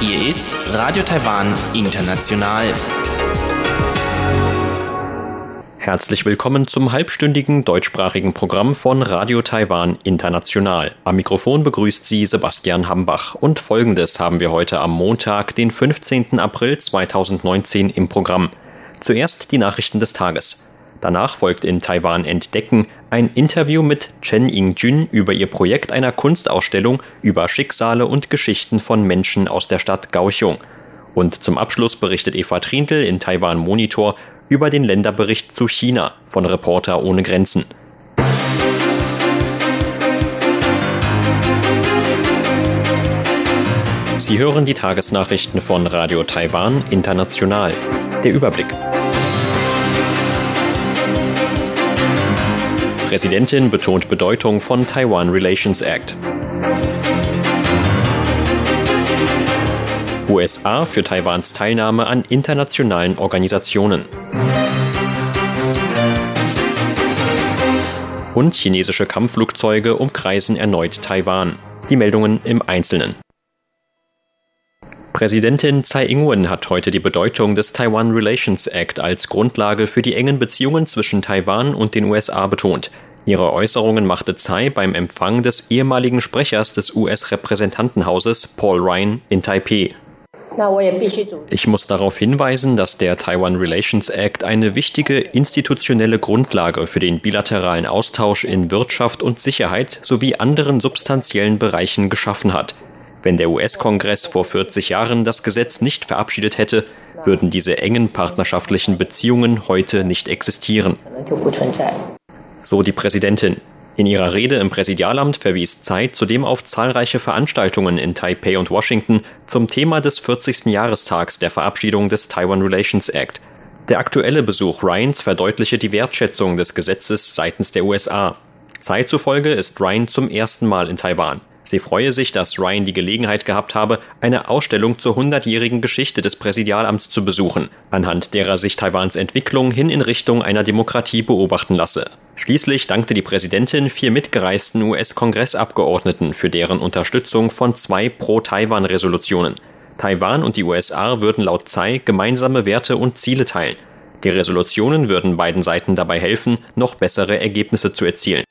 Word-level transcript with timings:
Hier 0.00 0.28
ist 0.28 0.56
Radio 0.72 1.02
Taiwan 1.02 1.52
International. 1.74 2.72
Herzlich 5.76 6.24
willkommen 6.24 6.66
zum 6.66 6.92
halbstündigen 6.92 7.66
deutschsprachigen 7.66 8.32
Programm 8.32 8.74
von 8.74 9.02
Radio 9.02 9.42
Taiwan 9.42 9.98
International. 10.04 10.94
Am 11.04 11.16
Mikrofon 11.16 11.62
begrüßt 11.62 12.06
Sie 12.06 12.24
Sebastian 12.24 12.88
Hambach 12.88 13.34
und 13.34 13.60
folgendes 13.60 14.18
haben 14.18 14.40
wir 14.40 14.50
heute 14.50 14.80
am 14.80 14.92
Montag, 14.92 15.54
den 15.56 15.70
15. 15.70 16.38
April 16.38 16.78
2019 16.78 17.90
im 17.90 18.08
Programm. 18.08 18.48
Zuerst 19.00 19.52
die 19.52 19.58
Nachrichten 19.58 20.00
des 20.00 20.14
Tages. 20.14 20.75
Danach 21.00 21.36
folgt 21.36 21.64
in 21.64 21.80
Taiwan 21.80 22.24
Entdecken 22.24 22.86
ein 23.10 23.30
Interview 23.34 23.82
mit 23.82 24.10
Chen 24.22 24.48
Ying-jun 24.48 25.08
über 25.12 25.32
ihr 25.32 25.46
Projekt 25.46 25.92
einer 25.92 26.12
Kunstausstellung 26.12 27.02
über 27.22 27.48
Schicksale 27.48 28.06
und 28.06 28.30
Geschichten 28.30 28.80
von 28.80 29.02
Menschen 29.02 29.48
aus 29.48 29.68
der 29.68 29.78
Stadt 29.78 30.12
Kaohsiung. 30.12 30.58
Und 31.14 31.42
zum 31.42 31.58
Abschluss 31.58 31.96
berichtet 31.96 32.34
Eva 32.34 32.60
Trintel 32.60 33.04
in 33.04 33.20
Taiwan 33.20 33.58
Monitor 33.58 34.16
über 34.48 34.70
den 34.70 34.84
Länderbericht 34.84 35.56
zu 35.56 35.68
China 35.68 36.14
von 36.24 36.46
Reporter 36.46 37.02
ohne 37.02 37.22
Grenzen. 37.22 37.64
Sie 44.18 44.38
hören 44.38 44.64
die 44.64 44.74
Tagesnachrichten 44.74 45.60
von 45.60 45.86
Radio 45.86 46.24
Taiwan 46.24 46.82
International. 46.90 47.72
Der 48.24 48.32
Überblick. 48.32 48.66
Präsidentin 53.06 53.70
betont 53.70 54.08
Bedeutung 54.08 54.60
von 54.60 54.84
Taiwan 54.84 55.28
Relations 55.28 55.80
Act. 55.80 56.16
USA 60.28 60.84
für 60.84 61.04
Taiwans 61.04 61.52
Teilnahme 61.52 62.08
an 62.08 62.24
internationalen 62.28 63.16
Organisationen. 63.16 64.06
Und 68.34 68.54
chinesische 68.54 69.06
Kampfflugzeuge 69.06 69.94
umkreisen 69.94 70.56
erneut 70.56 71.00
Taiwan. 71.00 71.54
Die 71.88 71.94
Meldungen 71.94 72.40
im 72.42 72.60
Einzelnen. 72.60 73.14
Präsidentin 75.16 75.82
Tsai 75.82 76.04
Ing-wen 76.08 76.50
hat 76.50 76.68
heute 76.68 76.90
die 76.90 77.00
Bedeutung 77.00 77.54
des 77.54 77.72
Taiwan 77.72 78.10
Relations 78.10 78.66
Act 78.66 79.00
als 79.00 79.28
Grundlage 79.28 79.86
für 79.86 80.02
die 80.02 80.14
engen 80.14 80.38
Beziehungen 80.38 80.86
zwischen 80.86 81.22
Taiwan 81.22 81.74
und 81.74 81.94
den 81.94 82.04
USA 82.04 82.46
betont. 82.46 82.90
Ihre 83.24 83.54
Äußerungen 83.54 84.04
machte 84.04 84.36
Tsai 84.36 84.68
beim 84.68 84.94
Empfang 84.94 85.42
des 85.42 85.70
ehemaligen 85.70 86.20
Sprechers 86.20 86.74
des 86.74 86.94
US-Repräsentantenhauses 86.94 88.46
Paul 88.46 88.78
Ryan 88.78 89.22
in 89.30 89.40
Taipei. 89.40 89.94
Ich 91.48 91.66
muss 91.66 91.86
darauf 91.86 92.18
hinweisen, 92.18 92.76
dass 92.76 92.98
der 92.98 93.16
Taiwan 93.16 93.56
Relations 93.56 94.10
Act 94.10 94.44
eine 94.44 94.74
wichtige 94.74 95.18
institutionelle 95.18 96.18
Grundlage 96.18 96.86
für 96.86 97.00
den 97.00 97.20
bilateralen 97.20 97.86
Austausch 97.86 98.44
in 98.44 98.70
Wirtschaft 98.70 99.22
und 99.22 99.40
Sicherheit 99.40 99.98
sowie 100.02 100.34
anderen 100.34 100.82
substanziellen 100.82 101.58
Bereichen 101.58 102.10
geschaffen 102.10 102.52
hat. 102.52 102.74
Wenn 103.26 103.38
der 103.38 103.50
US-Kongress 103.50 104.24
vor 104.24 104.44
40 104.44 104.90
Jahren 104.90 105.24
das 105.24 105.42
Gesetz 105.42 105.80
nicht 105.80 106.04
verabschiedet 106.04 106.58
hätte, 106.58 106.84
würden 107.24 107.50
diese 107.50 107.78
engen 107.78 108.08
partnerschaftlichen 108.08 108.98
Beziehungen 108.98 109.66
heute 109.66 110.04
nicht 110.04 110.28
existieren. 110.28 110.96
So 112.62 112.82
die 112.82 112.92
Präsidentin. 112.92 113.56
In 113.96 114.06
ihrer 114.06 114.32
Rede 114.32 114.58
im 114.58 114.70
Präsidialamt 114.70 115.38
verwies 115.38 115.82
Tsai 115.82 116.06
zudem 116.06 116.44
auf 116.44 116.64
zahlreiche 116.64 117.18
Veranstaltungen 117.18 117.98
in 117.98 118.14
Taipei 118.14 118.58
und 118.58 118.70
Washington 118.70 119.22
zum 119.48 119.68
Thema 119.68 120.00
des 120.00 120.20
40. 120.20 120.66
Jahrestags 120.66 121.40
der 121.40 121.50
Verabschiedung 121.50 122.08
des 122.08 122.28
Taiwan 122.28 122.62
Relations 122.62 123.08
Act. 123.08 123.40
Der 123.88 123.98
aktuelle 123.98 124.44
Besuch 124.44 124.84
Ryans 124.84 125.20
verdeutliche 125.20 125.78
die 125.78 125.90
Wertschätzung 125.90 126.56
des 126.56 126.76
Gesetzes 126.76 127.34
seitens 127.34 127.72
der 127.72 127.84
USA. 127.84 128.36
Tsai 128.80 129.02
zufolge 129.02 129.52
ist 129.52 129.80
Ryan 129.80 130.06
zum 130.06 130.30
ersten 130.30 130.68
Mal 130.68 130.88
in 130.88 130.96
Taiwan. 130.96 131.40
Sie 131.66 131.80
freue 131.80 132.12
sich, 132.12 132.30
dass 132.30 132.60
Ryan 132.60 132.84
die 132.84 132.92
Gelegenheit 132.92 133.44
gehabt 133.44 133.74
habe, 133.74 133.98
eine 134.20 134.48
Ausstellung 134.48 135.00
zur 135.00 135.18
100-jährigen 135.18 135.80
Geschichte 135.80 136.22
des 136.22 136.36
Präsidialamts 136.36 137.10
zu 137.10 137.24
besuchen, 137.24 137.70
anhand 137.90 138.34
derer 138.34 138.56
sich 138.56 138.76
Taiwans 138.76 139.16
Entwicklung 139.16 139.72
hin 139.72 139.90
in 139.90 140.00
Richtung 140.00 140.42
einer 140.42 140.62
Demokratie 140.62 141.22
beobachten 141.22 141.74
lasse. 141.74 142.08
Schließlich 142.36 142.86
dankte 142.86 143.14
die 143.14 143.22
Präsidentin 143.22 143.90
vier 143.90 144.12
mitgereisten 144.12 144.80
US-Kongressabgeordneten 144.82 146.34
für 146.34 146.50
deren 146.50 146.78
Unterstützung 146.78 147.50
von 147.50 147.74
zwei 147.74 148.10
Pro-Taiwan-Resolutionen. 148.10 149.56
Taiwan 149.98 150.44
und 150.44 150.56
die 150.56 150.62
USA 150.62 151.20
würden 151.20 151.42
laut 151.42 151.68
Tsai 151.68 152.00
gemeinsame 152.04 152.64
Werte 152.64 152.96
und 152.96 153.18
Ziele 153.18 153.44
teilen. 153.44 153.76
Die 154.22 154.28
Resolutionen 154.28 155.08
würden 155.08 155.36
beiden 155.36 155.64
Seiten 155.64 155.96
dabei 155.96 156.20
helfen, 156.20 156.58
noch 156.76 156.94
bessere 156.94 157.40
Ergebnisse 157.40 157.92
zu 157.92 158.04
erzielen. 158.04 158.44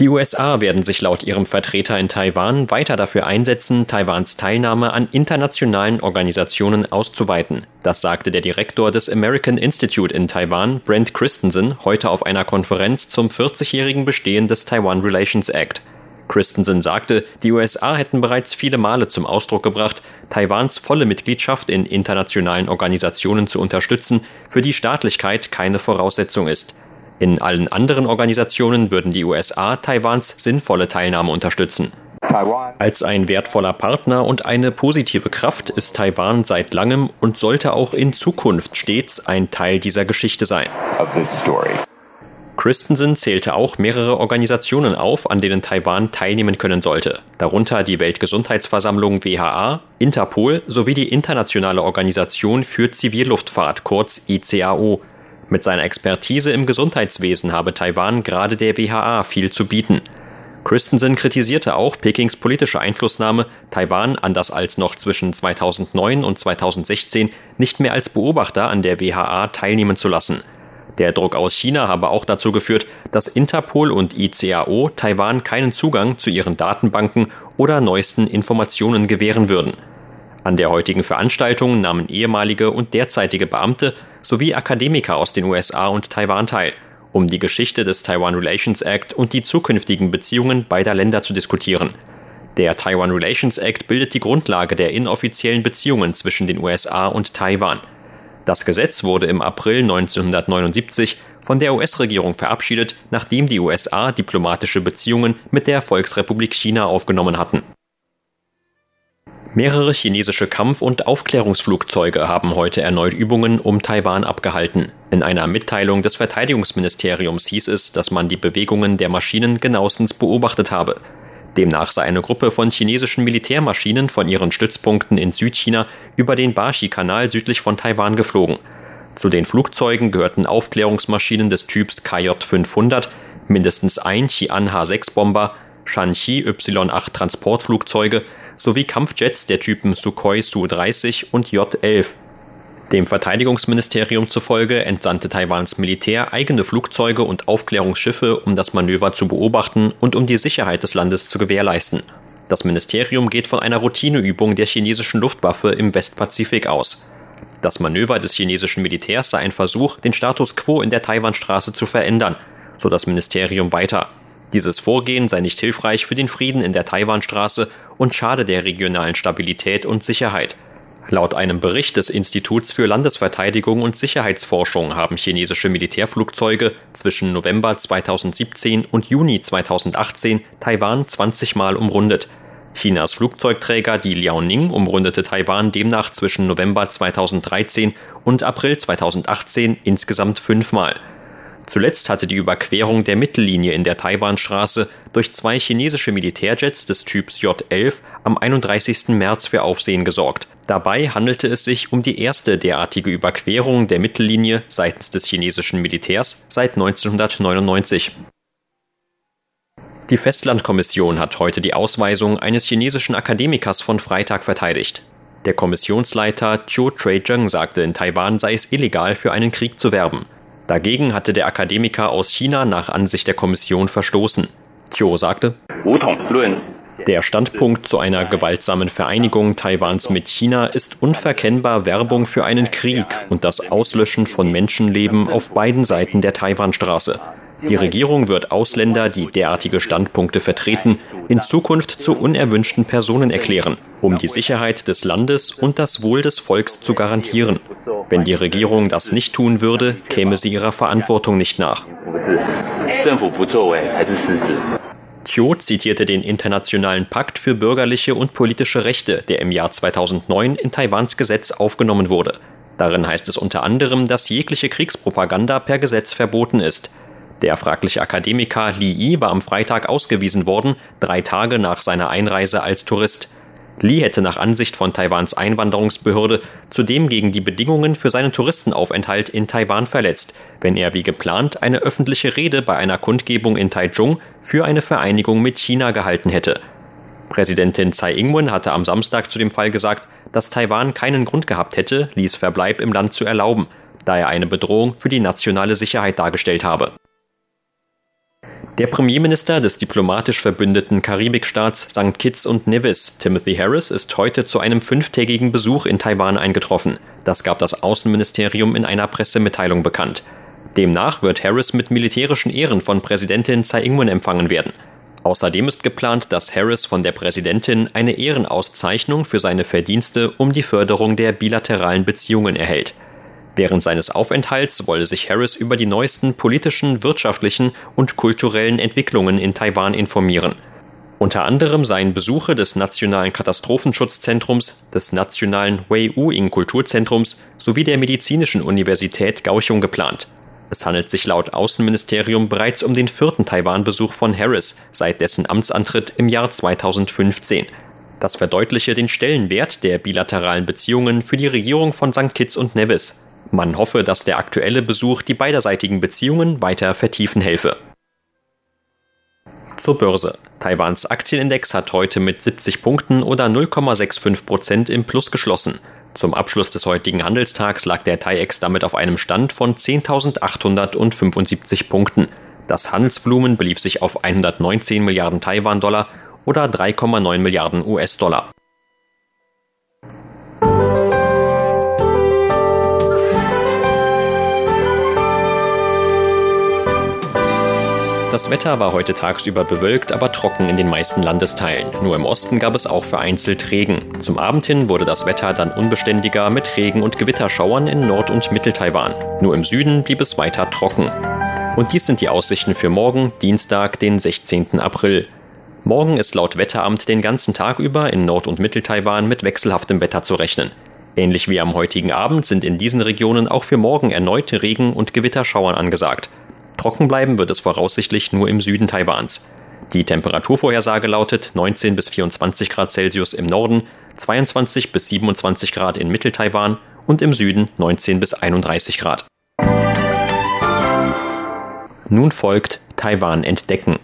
Die 0.00 0.08
USA 0.08 0.60
werden 0.60 0.84
sich 0.84 1.02
laut 1.02 1.22
ihrem 1.22 1.46
Vertreter 1.46 1.96
in 2.00 2.08
Taiwan 2.08 2.68
weiter 2.68 2.96
dafür 2.96 3.28
einsetzen, 3.28 3.86
Taiwans 3.86 4.36
Teilnahme 4.36 4.92
an 4.92 5.06
internationalen 5.12 6.00
Organisationen 6.00 6.90
auszuweiten. 6.90 7.64
Das 7.84 8.00
sagte 8.00 8.32
der 8.32 8.40
Direktor 8.40 8.90
des 8.90 9.08
American 9.08 9.56
Institute 9.56 10.12
in 10.12 10.26
Taiwan, 10.26 10.80
Brent 10.80 11.14
Christensen, 11.14 11.76
heute 11.84 12.10
auf 12.10 12.26
einer 12.26 12.44
Konferenz 12.44 13.08
zum 13.08 13.28
40-jährigen 13.28 14.04
Bestehen 14.04 14.48
des 14.48 14.64
Taiwan 14.64 15.00
Relations 15.00 15.48
Act. 15.48 15.80
Christensen 16.26 16.82
sagte, 16.82 17.24
die 17.44 17.52
USA 17.52 17.94
hätten 17.94 18.20
bereits 18.20 18.52
viele 18.52 18.78
Male 18.78 19.06
zum 19.06 19.26
Ausdruck 19.26 19.62
gebracht, 19.62 20.02
Taiwans 20.28 20.78
volle 20.78 21.06
Mitgliedschaft 21.06 21.70
in 21.70 21.86
internationalen 21.86 22.68
Organisationen 22.68 23.46
zu 23.46 23.60
unterstützen, 23.60 24.22
für 24.48 24.62
die 24.62 24.72
Staatlichkeit 24.72 25.52
keine 25.52 25.78
Voraussetzung 25.78 26.48
ist. 26.48 26.74
In 27.18 27.40
allen 27.40 27.68
anderen 27.68 28.06
Organisationen 28.06 28.90
würden 28.90 29.12
die 29.12 29.24
USA 29.24 29.76
Taiwans 29.76 30.34
sinnvolle 30.38 30.88
Teilnahme 30.88 31.30
unterstützen. 31.30 31.92
Als 32.78 33.02
ein 33.02 33.28
wertvoller 33.28 33.72
Partner 33.72 34.24
und 34.24 34.44
eine 34.44 34.72
positive 34.72 35.30
Kraft 35.30 35.70
ist 35.70 35.94
Taiwan 35.94 36.44
seit 36.44 36.74
langem 36.74 37.10
und 37.20 37.38
sollte 37.38 37.74
auch 37.74 37.94
in 37.94 38.12
Zukunft 38.12 38.76
stets 38.76 39.24
ein 39.26 39.50
Teil 39.50 39.78
dieser 39.78 40.04
Geschichte 40.04 40.46
sein. 40.46 40.66
Christensen 42.56 43.16
zählte 43.16 43.54
auch 43.54 43.78
mehrere 43.78 44.18
Organisationen 44.18 44.94
auf, 44.94 45.30
an 45.30 45.40
denen 45.40 45.60
Taiwan 45.60 46.12
teilnehmen 46.12 46.56
können 46.56 46.82
sollte, 46.82 47.20
darunter 47.38 47.82
die 47.82 48.00
Weltgesundheitsversammlung 48.00 49.24
WHA, 49.24 49.80
Interpol 49.98 50.62
sowie 50.66 50.94
die 50.94 51.08
Internationale 51.08 51.82
Organisation 51.82 52.64
für 52.64 52.90
Zivilluftfahrt 52.90 53.84
kurz 53.84 54.28
ICAO, 54.28 55.00
mit 55.54 55.62
seiner 55.62 55.84
Expertise 55.84 56.50
im 56.50 56.66
Gesundheitswesen 56.66 57.52
habe 57.52 57.72
Taiwan 57.72 58.24
gerade 58.24 58.56
der 58.56 58.76
WHA 58.76 59.22
viel 59.22 59.52
zu 59.52 59.68
bieten. 59.68 60.00
Christensen 60.64 61.14
kritisierte 61.14 61.76
auch 61.76 61.96
Pekings 61.96 62.34
politische 62.34 62.80
Einflussnahme, 62.80 63.46
Taiwan, 63.70 64.16
anders 64.16 64.50
als 64.50 64.78
noch 64.78 64.96
zwischen 64.96 65.32
2009 65.32 66.24
und 66.24 66.40
2016, 66.40 67.30
nicht 67.56 67.78
mehr 67.78 67.92
als 67.92 68.08
Beobachter 68.08 68.68
an 68.68 68.82
der 68.82 68.98
WHA 68.98 69.46
teilnehmen 69.46 69.96
zu 69.96 70.08
lassen. 70.08 70.42
Der 70.98 71.12
Druck 71.12 71.36
aus 71.36 71.54
China 71.54 71.86
habe 71.86 72.08
auch 72.08 72.24
dazu 72.24 72.50
geführt, 72.50 72.88
dass 73.12 73.28
Interpol 73.28 73.92
und 73.92 74.18
ICAO 74.18 74.90
Taiwan 74.96 75.44
keinen 75.44 75.72
Zugang 75.72 76.18
zu 76.18 76.30
ihren 76.30 76.56
Datenbanken 76.56 77.28
oder 77.56 77.80
neuesten 77.80 78.26
Informationen 78.26 79.06
gewähren 79.06 79.48
würden. 79.48 79.74
An 80.42 80.56
der 80.56 80.70
heutigen 80.70 81.04
Veranstaltung 81.04 81.80
nahmen 81.80 82.08
ehemalige 82.08 82.72
und 82.72 82.92
derzeitige 82.92 83.46
Beamte 83.46 83.94
sowie 84.24 84.54
Akademiker 84.54 85.16
aus 85.16 85.32
den 85.32 85.44
USA 85.44 85.88
und 85.88 86.10
Taiwan 86.10 86.46
teil, 86.46 86.72
um 87.12 87.28
die 87.28 87.38
Geschichte 87.38 87.84
des 87.84 88.02
Taiwan 88.02 88.34
Relations 88.34 88.82
Act 88.82 89.12
und 89.12 89.32
die 89.32 89.42
zukünftigen 89.42 90.10
Beziehungen 90.10 90.66
beider 90.68 90.94
Länder 90.94 91.22
zu 91.22 91.32
diskutieren. 91.32 91.94
Der 92.56 92.76
Taiwan 92.76 93.10
Relations 93.10 93.58
Act 93.58 93.86
bildet 93.88 94.14
die 94.14 94.20
Grundlage 94.20 94.76
der 94.76 94.92
inoffiziellen 94.92 95.62
Beziehungen 95.62 96.14
zwischen 96.14 96.46
den 96.46 96.62
USA 96.62 97.08
und 97.08 97.34
Taiwan. 97.34 97.80
Das 98.44 98.64
Gesetz 98.64 99.04
wurde 99.04 99.26
im 99.26 99.42
April 99.42 99.82
1979 99.82 101.16
von 101.40 101.58
der 101.58 101.74
US-Regierung 101.74 102.34
verabschiedet, 102.34 102.94
nachdem 103.10 103.48
die 103.48 103.58
USA 103.58 104.12
diplomatische 104.12 104.80
Beziehungen 104.80 105.34
mit 105.50 105.66
der 105.66 105.82
Volksrepublik 105.82 106.54
China 106.54 106.86
aufgenommen 106.86 107.38
hatten. 107.38 107.62
Mehrere 109.56 109.92
chinesische 109.92 110.48
Kampf- 110.48 110.82
und 110.82 111.06
Aufklärungsflugzeuge 111.06 112.26
haben 112.26 112.56
heute 112.56 112.82
erneut 112.82 113.14
Übungen 113.14 113.60
um 113.60 113.82
Taiwan 113.82 114.24
abgehalten. 114.24 114.90
In 115.12 115.22
einer 115.22 115.46
Mitteilung 115.46 116.02
des 116.02 116.16
Verteidigungsministeriums 116.16 117.46
hieß 117.46 117.68
es, 117.68 117.92
dass 117.92 118.10
man 118.10 118.28
die 118.28 118.36
Bewegungen 118.36 118.96
der 118.96 119.08
Maschinen 119.08 119.60
genauestens 119.60 120.12
beobachtet 120.12 120.72
habe. 120.72 121.00
Demnach 121.56 121.92
sei 121.92 122.02
eine 122.02 122.20
Gruppe 122.20 122.50
von 122.50 122.72
chinesischen 122.72 123.22
Militärmaschinen 123.22 124.08
von 124.08 124.26
ihren 124.26 124.50
Stützpunkten 124.50 125.18
in 125.18 125.30
Südchina 125.30 125.86
über 126.16 126.34
den 126.34 126.52
Bashi-Kanal 126.52 127.30
südlich 127.30 127.60
von 127.60 127.76
Taiwan 127.76 128.16
geflogen. 128.16 128.58
Zu 129.14 129.28
den 129.28 129.44
Flugzeugen 129.44 130.10
gehörten 130.10 130.46
Aufklärungsmaschinen 130.46 131.48
des 131.48 131.68
Typs 131.68 132.02
KJ-500, 132.04 133.06
mindestens 133.46 134.00
ein 134.00 134.26
Qian-H-6-Bomber, 134.26 135.54
Shanxi 135.84 136.40
Y-8 136.40 137.12
Transportflugzeuge 137.12 138.24
sowie 138.56 138.84
Kampfjets 138.84 139.46
der 139.46 139.60
Typen 139.60 139.94
Sukhoi 139.94 140.42
Su-30 140.42 141.26
und 141.30 141.50
J-11. 141.52 142.06
Dem 142.92 143.06
Verteidigungsministerium 143.06 144.28
zufolge 144.28 144.84
entsandte 144.84 145.28
Taiwans 145.28 145.78
Militär 145.78 146.32
eigene 146.32 146.64
Flugzeuge 146.64 147.22
und 147.22 147.48
Aufklärungsschiffe, 147.48 148.40
um 148.40 148.56
das 148.56 148.74
Manöver 148.74 149.12
zu 149.12 149.26
beobachten 149.26 149.92
und 150.00 150.14
um 150.14 150.26
die 150.26 150.38
Sicherheit 150.38 150.82
des 150.82 150.94
Landes 150.94 151.28
zu 151.28 151.38
gewährleisten. 151.38 152.02
Das 152.48 152.64
Ministerium 152.64 153.30
geht 153.30 153.46
von 153.48 153.60
einer 153.60 153.78
Routineübung 153.78 154.54
der 154.54 154.66
chinesischen 154.66 155.20
Luftwaffe 155.20 155.70
im 155.70 155.94
Westpazifik 155.94 156.66
aus. 156.66 157.10
Das 157.62 157.80
Manöver 157.80 158.18
des 158.18 158.34
chinesischen 158.34 158.82
Militärs 158.82 159.30
sei 159.30 159.38
ein 159.38 159.52
Versuch, 159.52 159.98
den 159.98 160.12
Status 160.12 160.54
quo 160.54 160.82
in 160.82 160.90
der 160.90 161.00
Taiwanstraße 161.00 161.72
zu 161.72 161.86
verändern, 161.86 162.36
so 162.76 162.90
das 162.90 163.06
Ministerium 163.06 163.72
weiter. 163.72 164.10
Dieses 164.52 164.78
Vorgehen 164.78 165.28
sei 165.28 165.40
nicht 165.40 165.58
hilfreich 165.58 166.06
für 166.06 166.14
den 166.14 166.28
Frieden 166.28 166.60
in 166.60 166.72
der 166.72 166.84
Taiwanstraße 166.84 167.70
und 167.98 168.14
schade 168.14 168.44
der 168.44 168.64
regionalen 168.64 169.14
Stabilität 169.14 169.86
und 169.86 170.04
Sicherheit. 170.04 170.56
Laut 171.10 171.34
einem 171.34 171.60
Bericht 171.60 171.96
des 171.98 172.08
Instituts 172.08 172.72
für 172.72 172.86
Landesverteidigung 172.86 173.82
und 173.82 173.98
Sicherheitsforschung 173.98 174.96
haben 174.96 175.16
chinesische 175.16 175.68
Militärflugzeuge 175.68 176.72
zwischen 176.94 177.32
November 177.32 177.76
2017 177.76 178.86
und 178.90 179.06
Juni 179.06 179.40
2018 179.40 180.42
Taiwan 180.60 181.06
20 181.06 181.56
Mal 181.56 181.76
umrundet. 181.76 182.28
Chinas 182.74 183.12
Flugzeugträger 183.14 183.98
die 183.98 184.14
Liaoning 184.14 184.70
umrundete 184.70 185.22
Taiwan 185.22 185.70
demnach 185.72 186.10
zwischen 186.10 186.46
November 186.46 186.88
2013 186.88 187.94
und 188.24 188.42
April 188.42 188.78
2018 188.78 189.76
insgesamt 189.84 190.38
fünfmal. 190.38 190.96
Zuletzt 191.66 192.10
hatte 192.10 192.26
die 192.26 192.34
Überquerung 192.34 193.04
der 193.04 193.16
Mittellinie 193.16 193.72
in 193.72 193.84
der 193.84 193.96
Taiwanstraße 193.96 194.88
durch 195.12 195.32
zwei 195.32 195.58
chinesische 195.58 196.12
Militärjets 196.12 196.84
des 196.84 197.04
Typs 197.04 197.40
J-11 197.40 197.94
am 198.22 198.36
31. 198.36 199.08
März 199.08 199.46
für 199.46 199.62
Aufsehen 199.62 200.04
gesorgt. 200.04 200.46
Dabei 200.66 201.08
handelte 201.08 201.46
es 201.48 201.64
sich 201.64 201.92
um 201.92 202.02
die 202.02 202.20
erste 202.20 202.58
derartige 202.58 203.10
Überquerung 203.10 203.86
der 203.86 203.98
Mittellinie 203.98 204.62
seitens 204.68 205.10
des 205.10 205.26
chinesischen 205.26 205.80
Militärs 205.80 206.46
seit 206.48 206.74
1999. 206.74 208.12
Die 210.10 210.18
Festlandkommission 210.18 211.18
hat 211.18 211.38
heute 211.38 211.62
die 211.62 211.72
Ausweisung 211.72 212.38
eines 212.38 212.66
chinesischen 212.66 213.14
Akademikers 213.14 213.80
von 213.80 214.00
Freitag 214.00 214.44
verteidigt. 214.44 215.02
Der 215.46 215.54
Kommissionsleiter 215.54 216.66
Chiu 216.66 216.90
Trey-Zheng 216.90 217.48
sagte, 217.48 217.82
in 217.82 217.94
Taiwan 217.94 218.38
sei 218.38 218.54
es 218.54 218.70
illegal, 218.70 219.16
für 219.16 219.32
einen 219.32 219.50
Krieg 219.50 219.78
zu 219.80 219.92
werben. 219.92 220.26
Dagegen 220.66 221.12
hatte 221.12 221.32
der 221.32 221.46
Akademiker 221.46 222.10
aus 222.10 222.30
China 222.30 222.64
nach 222.64 222.88
Ansicht 222.88 223.26
der 223.26 223.34
Kommission 223.34 223.88
verstoßen. 223.88 224.48
Chiu 224.90 225.16
sagte, 225.16 225.54
der 227.06 227.22
Standpunkt 227.22 227.86
zu 227.88 227.98
einer 227.98 228.24
gewaltsamen 228.24 228.88
Vereinigung 228.88 229.56
Taiwans 229.56 230.08
mit 230.08 230.28
China 230.28 230.66
ist 230.66 231.02
unverkennbar 231.02 231.84
Werbung 231.84 232.24
für 232.24 232.44
einen 232.44 232.70
Krieg 232.70 233.06
und 233.28 233.44
das 233.44 233.70
Auslöschen 233.70 234.26
von 234.26 234.50
Menschenleben 234.50 235.28
auf 235.28 235.50
beiden 235.50 235.84
Seiten 235.84 236.22
der 236.22 236.32
Taiwanstraße. 236.32 237.20
Die 237.62 237.76
Regierung 237.76 238.28
wird 238.28 238.50
Ausländer, 238.50 239.08
die 239.08 239.26
derartige 239.26 239.80
Standpunkte 239.80 240.40
vertreten, 240.40 240.98
in 241.28 241.40
Zukunft 241.40 241.90
zu 241.90 242.18
unerwünschten 242.18 242.84
Personen 242.84 243.30
erklären, 243.30 243.78
um 244.00 244.18
die 244.18 244.28
Sicherheit 244.28 244.86
des 244.88 245.04
Landes 245.04 245.52
und 245.52 245.78
das 245.78 246.02
Wohl 246.02 246.20
des 246.20 246.38
Volks 246.38 246.80
zu 246.80 246.94
garantieren. 246.94 247.60
Wenn 248.10 248.24
die 248.24 248.34
Regierung 248.34 248.88
das 248.88 249.12
nicht 249.12 249.34
tun 249.34 249.60
würde, 249.60 249.96
käme 250.08 250.36
sie 250.36 250.50
ihrer 250.50 250.72
Verantwortung 250.72 251.38
nicht 251.38 251.58
nach. 251.58 251.84
Chiu 255.24 255.54
zitierte 255.54 256.04
den 256.04 256.22
Internationalen 256.22 257.06
Pakt 257.06 257.38
für 257.38 257.54
bürgerliche 257.54 258.14
und 258.14 258.34
politische 258.34 258.84
Rechte, 258.84 259.22
der 259.22 259.40
im 259.40 259.52
Jahr 259.52 259.72
2009 259.72 260.56
in 260.56 260.70
Taiwans 260.70 261.16
Gesetz 261.16 261.50
aufgenommen 261.50 262.10
wurde. 262.10 262.38
Darin 262.76 263.06
heißt 263.06 263.28
es 263.28 263.36
unter 263.36 263.62
anderem, 263.62 264.06
dass 264.06 264.28
jegliche 264.28 264.68
Kriegspropaganda 264.68 265.60
per 265.60 265.78
Gesetz 265.78 266.12
verboten 266.12 266.60
ist. 266.60 266.90
Der 267.44 267.58
fragliche 267.58 268.00
Akademiker 268.00 268.72
Li 268.72 268.90
Yi 268.90 269.20
war 269.20 269.30
am 269.30 269.42
Freitag 269.42 269.90
ausgewiesen 269.90 270.46
worden, 270.46 270.76
drei 270.98 271.20
Tage 271.20 271.58
nach 271.58 271.82
seiner 271.82 272.08
Einreise 272.08 272.62
als 272.62 272.86
Tourist. 272.86 273.28
Li 273.82 274.00
hätte 274.00 274.22
nach 274.22 274.38
Ansicht 274.38 274.76
von 274.76 274.94
Taiwans 274.94 275.34
Einwanderungsbehörde 275.34 276.40
zudem 276.70 277.10
gegen 277.10 277.32
die 277.32 277.42
Bedingungen 277.42 277.96
für 277.96 278.10
seinen 278.10 278.32
Touristenaufenthalt 278.32 279.28
in 279.28 279.46
Taiwan 279.46 279.86
verletzt, 279.86 280.32
wenn 280.62 280.74
er 280.78 280.94
wie 280.94 281.02
geplant 281.02 281.62
eine 281.62 281.80
öffentliche 281.80 282.34
Rede 282.34 282.62
bei 282.62 282.78
einer 282.78 282.96
Kundgebung 282.96 283.58
in 283.58 283.68
Taichung 283.68 284.22
für 284.40 284.64
eine 284.64 284.80
Vereinigung 284.80 285.42
mit 285.42 285.58
China 285.58 285.90
gehalten 285.90 286.30
hätte. 286.30 286.62
Präsidentin 287.28 287.92
Tsai 287.92 288.14
Ing-wen 288.14 288.52
hatte 288.52 288.72
am 288.72 288.86
Samstag 288.86 289.30
zu 289.30 289.38
dem 289.38 289.50
Fall 289.50 289.70
gesagt, 289.70 290.08
dass 290.32 290.48
Taiwan 290.48 290.94
keinen 290.94 291.26
Grund 291.26 291.46
gehabt 291.46 291.76
hätte, 291.76 292.08
Lis 292.14 292.36
Verbleib 292.36 292.80
im 292.80 292.94
Land 292.94 293.12
zu 293.12 293.26
erlauben, 293.26 293.66
da 294.06 294.16
er 294.16 294.28
eine 294.28 294.46
Bedrohung 294.46 294.94
für 294.96 295.10
die 295.10 295.20
nationale 295.20 295.74
Sicherheit 295.74 296.18
dargestellt 296.18 296.64
habe. 296.64 296.92
Der 298.78 298.88
Premierminister 298.88 299.60
des 299.60 299.78
diplomatisch 299.78 300.40
verbündeten 300.40 301.00
Karibikstaats 301.00 301.82
St. 301.82 302.18
Kitts 302.18 302.44
und 302.44 302.66
Nevis, 302.66 303.18
Timothy 303.18 303.54
Harris, 303.54 303.92
ist 303.92 304.16
heute 304.16 304.46
zu 304.46 304.58
einem 304.58 304.82
fünftägigen 304.82 305.52
Besuch 305.52 305.86
in 305.86 306.00
Taiwan 306.00 306.36
eingetroffen. 306.36 306.98
Das 307.22 307.44
gab 307.44 307.60
das 307.60 307.84
Außenministerium 307.84 308.74
in 308.74 308.84
einer 308.84 309.06
Pressemitteilung 309.06 309.84
bekannt. 309.84 310.24
Demnach 310.76 311.22
wird 311.22 311.44
Harris 311.44 311.72
mit 311.72 311.92
militärischen 311.92 312.50
Ehren 312.50 312.80
von 312.80 313.00
Präsidentin 313.00 313.64
Tsai 313.64 313.84
Ing-wen 313.84 314.08
empfangen 314.08 314.50
werden. 314.50 314.72
Außerdem 315.22 315.68
ist 315.68 315.84
geplant, 315.84 316.32
dass 316.32 316.56
Harris 316.56 316.84
von 316.84 317.04
der 317.04 317.12
Präsidentin 317.12 317.90
eine 317.92 318.18
Ehrenauszeichnung 318.18 319.24
für 319.24 319.38
seine 319.38 319.62
Verdienste 319.62 320.32
um 320.36 320.50
die 320.50 320.64
Förderung 320.64 321.14
der 321.14 321.30
bilateralen 321.30 322.04
Beziehungen 322.04 322.56
erhält. 322.56 322.94
Während 323.56 323.82
seines 323.82 324.10
Aufenthalts 324.10 324.86
wolle 324.86 325.06
sich 325.06 325.30
Harris 325.30 325.54
über 325.54 325.76
die 325.76 325.86
neuesten 325.86 326.34
politischen, 326.34 327.02
wirtschaftlichen 327.02 327.72
und 327.94 328.16
kulturellen 328.16 328.78
Entwicklungen 328.78 329.38
in 329.38 329.54
Taiwan 329.54 329.94
informieren. 329.94 330.56
Unter 331.20 331.44
anderem 331.44 331.84
seien 331.84 332.12
Besuche 332.12 332.54
des 332.54 332.74
Nationalen 332.74 333.32
Katastrophenschutzzentrums, 333.32 334.90
des 334.90 335.12
Nationalen 335.12 335.84
Wei-Ing 335.88 336.50
Kulturzentrums 336.50 337.40
sowie 337.56 337.84
der 337.84 337.96
Medizinischen 337.98 338.60
Universität 338.60 339.44
Kaohsiung 339.44 339.80
geplant. 339.80 340.26
Es 340.70 340.84
handelt 340.84 341.08
sich 341.08 341.26
laut 341.26 341.54
Außenministerium 341.54 342.48
bereits 342.48 342.82
um 342.82 342.94
den 342.94 343.06
vierten 343.06 343.44
Taiwan-Besuch 343.44 344.12
von 344.12 344.36
Harris 344.36 344.76
seit 344.90 345.20
dessen 345.20 345.48
Amtsantritt 345.48 346.12
im 346.16 346.28
Jahr 346.28 346.50
2015. 346.50 347.66
Das 348.18 348.36
verdeutliche 348.36 348.94
den 348.94 349.08
Stellenwert 349.08 349.84
der 349.84 349.98
bilateralen 349.98 350.66
Beziehungen 350.66 351.22
für 351.22 351.36
die 351.36 351.46
Regierung 351.46 351.92
von 351.92 352.12
St. 352.12 352.34
Kitts 352.34 352.56
und 352.56 352.74
Nevis. 352.74 353.23
Man 353.50 353.76
hoffe, 353.76 354.04
dass 354.04 354.24
der 354.24 354.38
aktuelle 354.38 354.82
Besuch 354.82 355.22
die 355.22 355.34
beiderseitigen 355.34 356.00
Beziehungen 356.00 356.62
weiter 356.62 356.94
vertiefen 356.94 357.40
helfe. 357.40 357.76
Zur 359.76 359.98
Börse. 359.98 360.38
Taiwans 360.60 361.06
Aktienindex 361.06 361.74
hat 361.74 361.92
heute 361.92 362.20
mit 362.20 362.42
70 362.42 362.80
Punkten 362.80 363.22
oder 363.22 363.46
0,65 363.46 364.46
Prozent 364.46 364.88
im 364.88 365.04
Plus 365.04 365.30
geschlossen. 365.30 365.78
Zum 366.14 366.32
Abschluss 366.32 366.70
des 366.70 366.86
heutigen 366.86 367.24
Handelstags 367.24 367.84
lag 367.84 368.04
der 368.04 368.20
TAIEX 368.20 368.60
damit 368.60 368.84
auf 368.84 368.94
einem 368.94 369.18
Stand 369.18 369.52
von 369.52 369.74
10.875 369.74 371.88
Punkten. 371.88 372.28
Das 372.68 372.92
Handelsvolumen 372.92 373.56
belief 373.56 373.80
sich 373.80 374.00
auf 374.00 374.22
119 374.24 375.04
Milliarden 375.04 375.40
Taiwan-Dollar 375.40 376.06
oder 376.44 376.66
3,9 376.66 377.38
Milliarden 377.38 377.84
US-Dollar. 377.84 378.48
Das 388.34 388.50
Wetter 388.50 388.80
war 388.80 388.90
heute 388.90 389.14
tagsüber 389.14 389.62
bewölkt, 389.62 390.10
aber 390.10 390.32
trocken 390.32 390.68
in 390.68 390.76
den 390.76 390.88
meisten 390.88 391.22
Landesteilen. 391.22 391.86
Nur 392.02 392.16
im 392.16 392.26
Osten 392.26 392.58
gab 392.58 392.74
es 392.74 392.84
auch 392.84 393.04
vereinzelt 393.04 393.70
Regen. 393.70 394.02
Zum 394.22 394.38
Abend 394.38 394.66
hin 394.66 394.88
wurde 394.88 395.04
das 395.04 395.24
Wetter 395.24 395.54
dann 395.54 395.70
unbeständiger 395.70 396.50
mit 396.50 396.76
Regen- 396.76 397.04
und 397.04 397.16
Gewitterschauern 397.16 397.86
in 397.86 398.08
Nord- 398.08 398.32
und 398.32 398.50
Mitteltaiwan. 398.50 399.14
Nur 399.40 399.54
im 399.54 399.62
Süden 399.62 400.02
blieb 400.02 400.20
es 400.20 400.36
weiter 400.36 400.68
trocken. 400.68 401.12
Und 401.76 401.92
dies 401.92 402.06
sind 402.06 402.20
die 402.20 402.28
Aussichten 402.28 402.74
für 402.74 402.88
morgen, 402.88 403.32
Dienstag, 403.40 404.00
den 404.00 404.18
16. 404.18 404.80
April. 404.80 405.28
Morgen 405.84 406.16
ist 406.16 406.34
laut 406.34 406.56
Wetteramt 406.56 407.06
den 407.06 407.22
ganzen 407.22 407.54
Tag 407.54 407.78
über 407.78 408.12
in 408.12 408.24
Nord- 408.24 408.48
und 408.48 408.58
Mitteltaiwan 408.58 409.28
mit 409.28 409.44
wechselhaftem 409.44 410.00
Wetter 410.00 410.24
zu 410.24 410.34
rechnen. 410.34 410.72
Ähnlich 411.14 411.46
wie 411.46 411.60
am 411.60 411.74
heutigen 411.74 412.10
Abend 412.10 412.46
sind 412.46 412.64
in 412.64 412.78
diesen 412.78 413.00
Regionen 413.00 413.46
auch 413.46 413.62
für 413.62 413.76
morgen 413.76 414.10
erneute 414.10 414.62
Regen- 414.62 414.92
und 414.92 415.14
Gewitterschauern 415.14 415.76
angesagt. 415.76 416.30
Trocken 416.84 417.08
bleiben 417.08 417.38
wird 417.38 417.50
es 417.50 417.60
voraussichtlich 417.60 418.34
nur 418.34 418.46
im 418.46 418.60
Süden 418.60 418.86
Taiwans. 418.86 419.40
Die 419.94 420.04
Temperaturvorhersage 420.04 421.06
lautet 421.06 421.52
19 421.54 421.96
bis 421.96 422.10
24 422.10 422.68
Grad 422.68 422.92
Celsius 422.92 423.32
im 423.32 423.46
Norden, 423.46 423.84
22 424.16 424.92
bis 424.92 425.08
27 425.08 425.72
Grad 425.72 425.96
in 425.96 426.08
Mitteltaiwan 426.08 426.76
und 427.06 427.22
im 427.22 427.32
Süden 427.32 427.70
19 427.78 428.20
bis 428.20 428.34
31 428.34 428.98
Grad. 428.98 429.24
Nun 432.10 432.30
folgt 432.32 432.80
Taiwan 432.96 433.44
entdecken. 433.44 433.96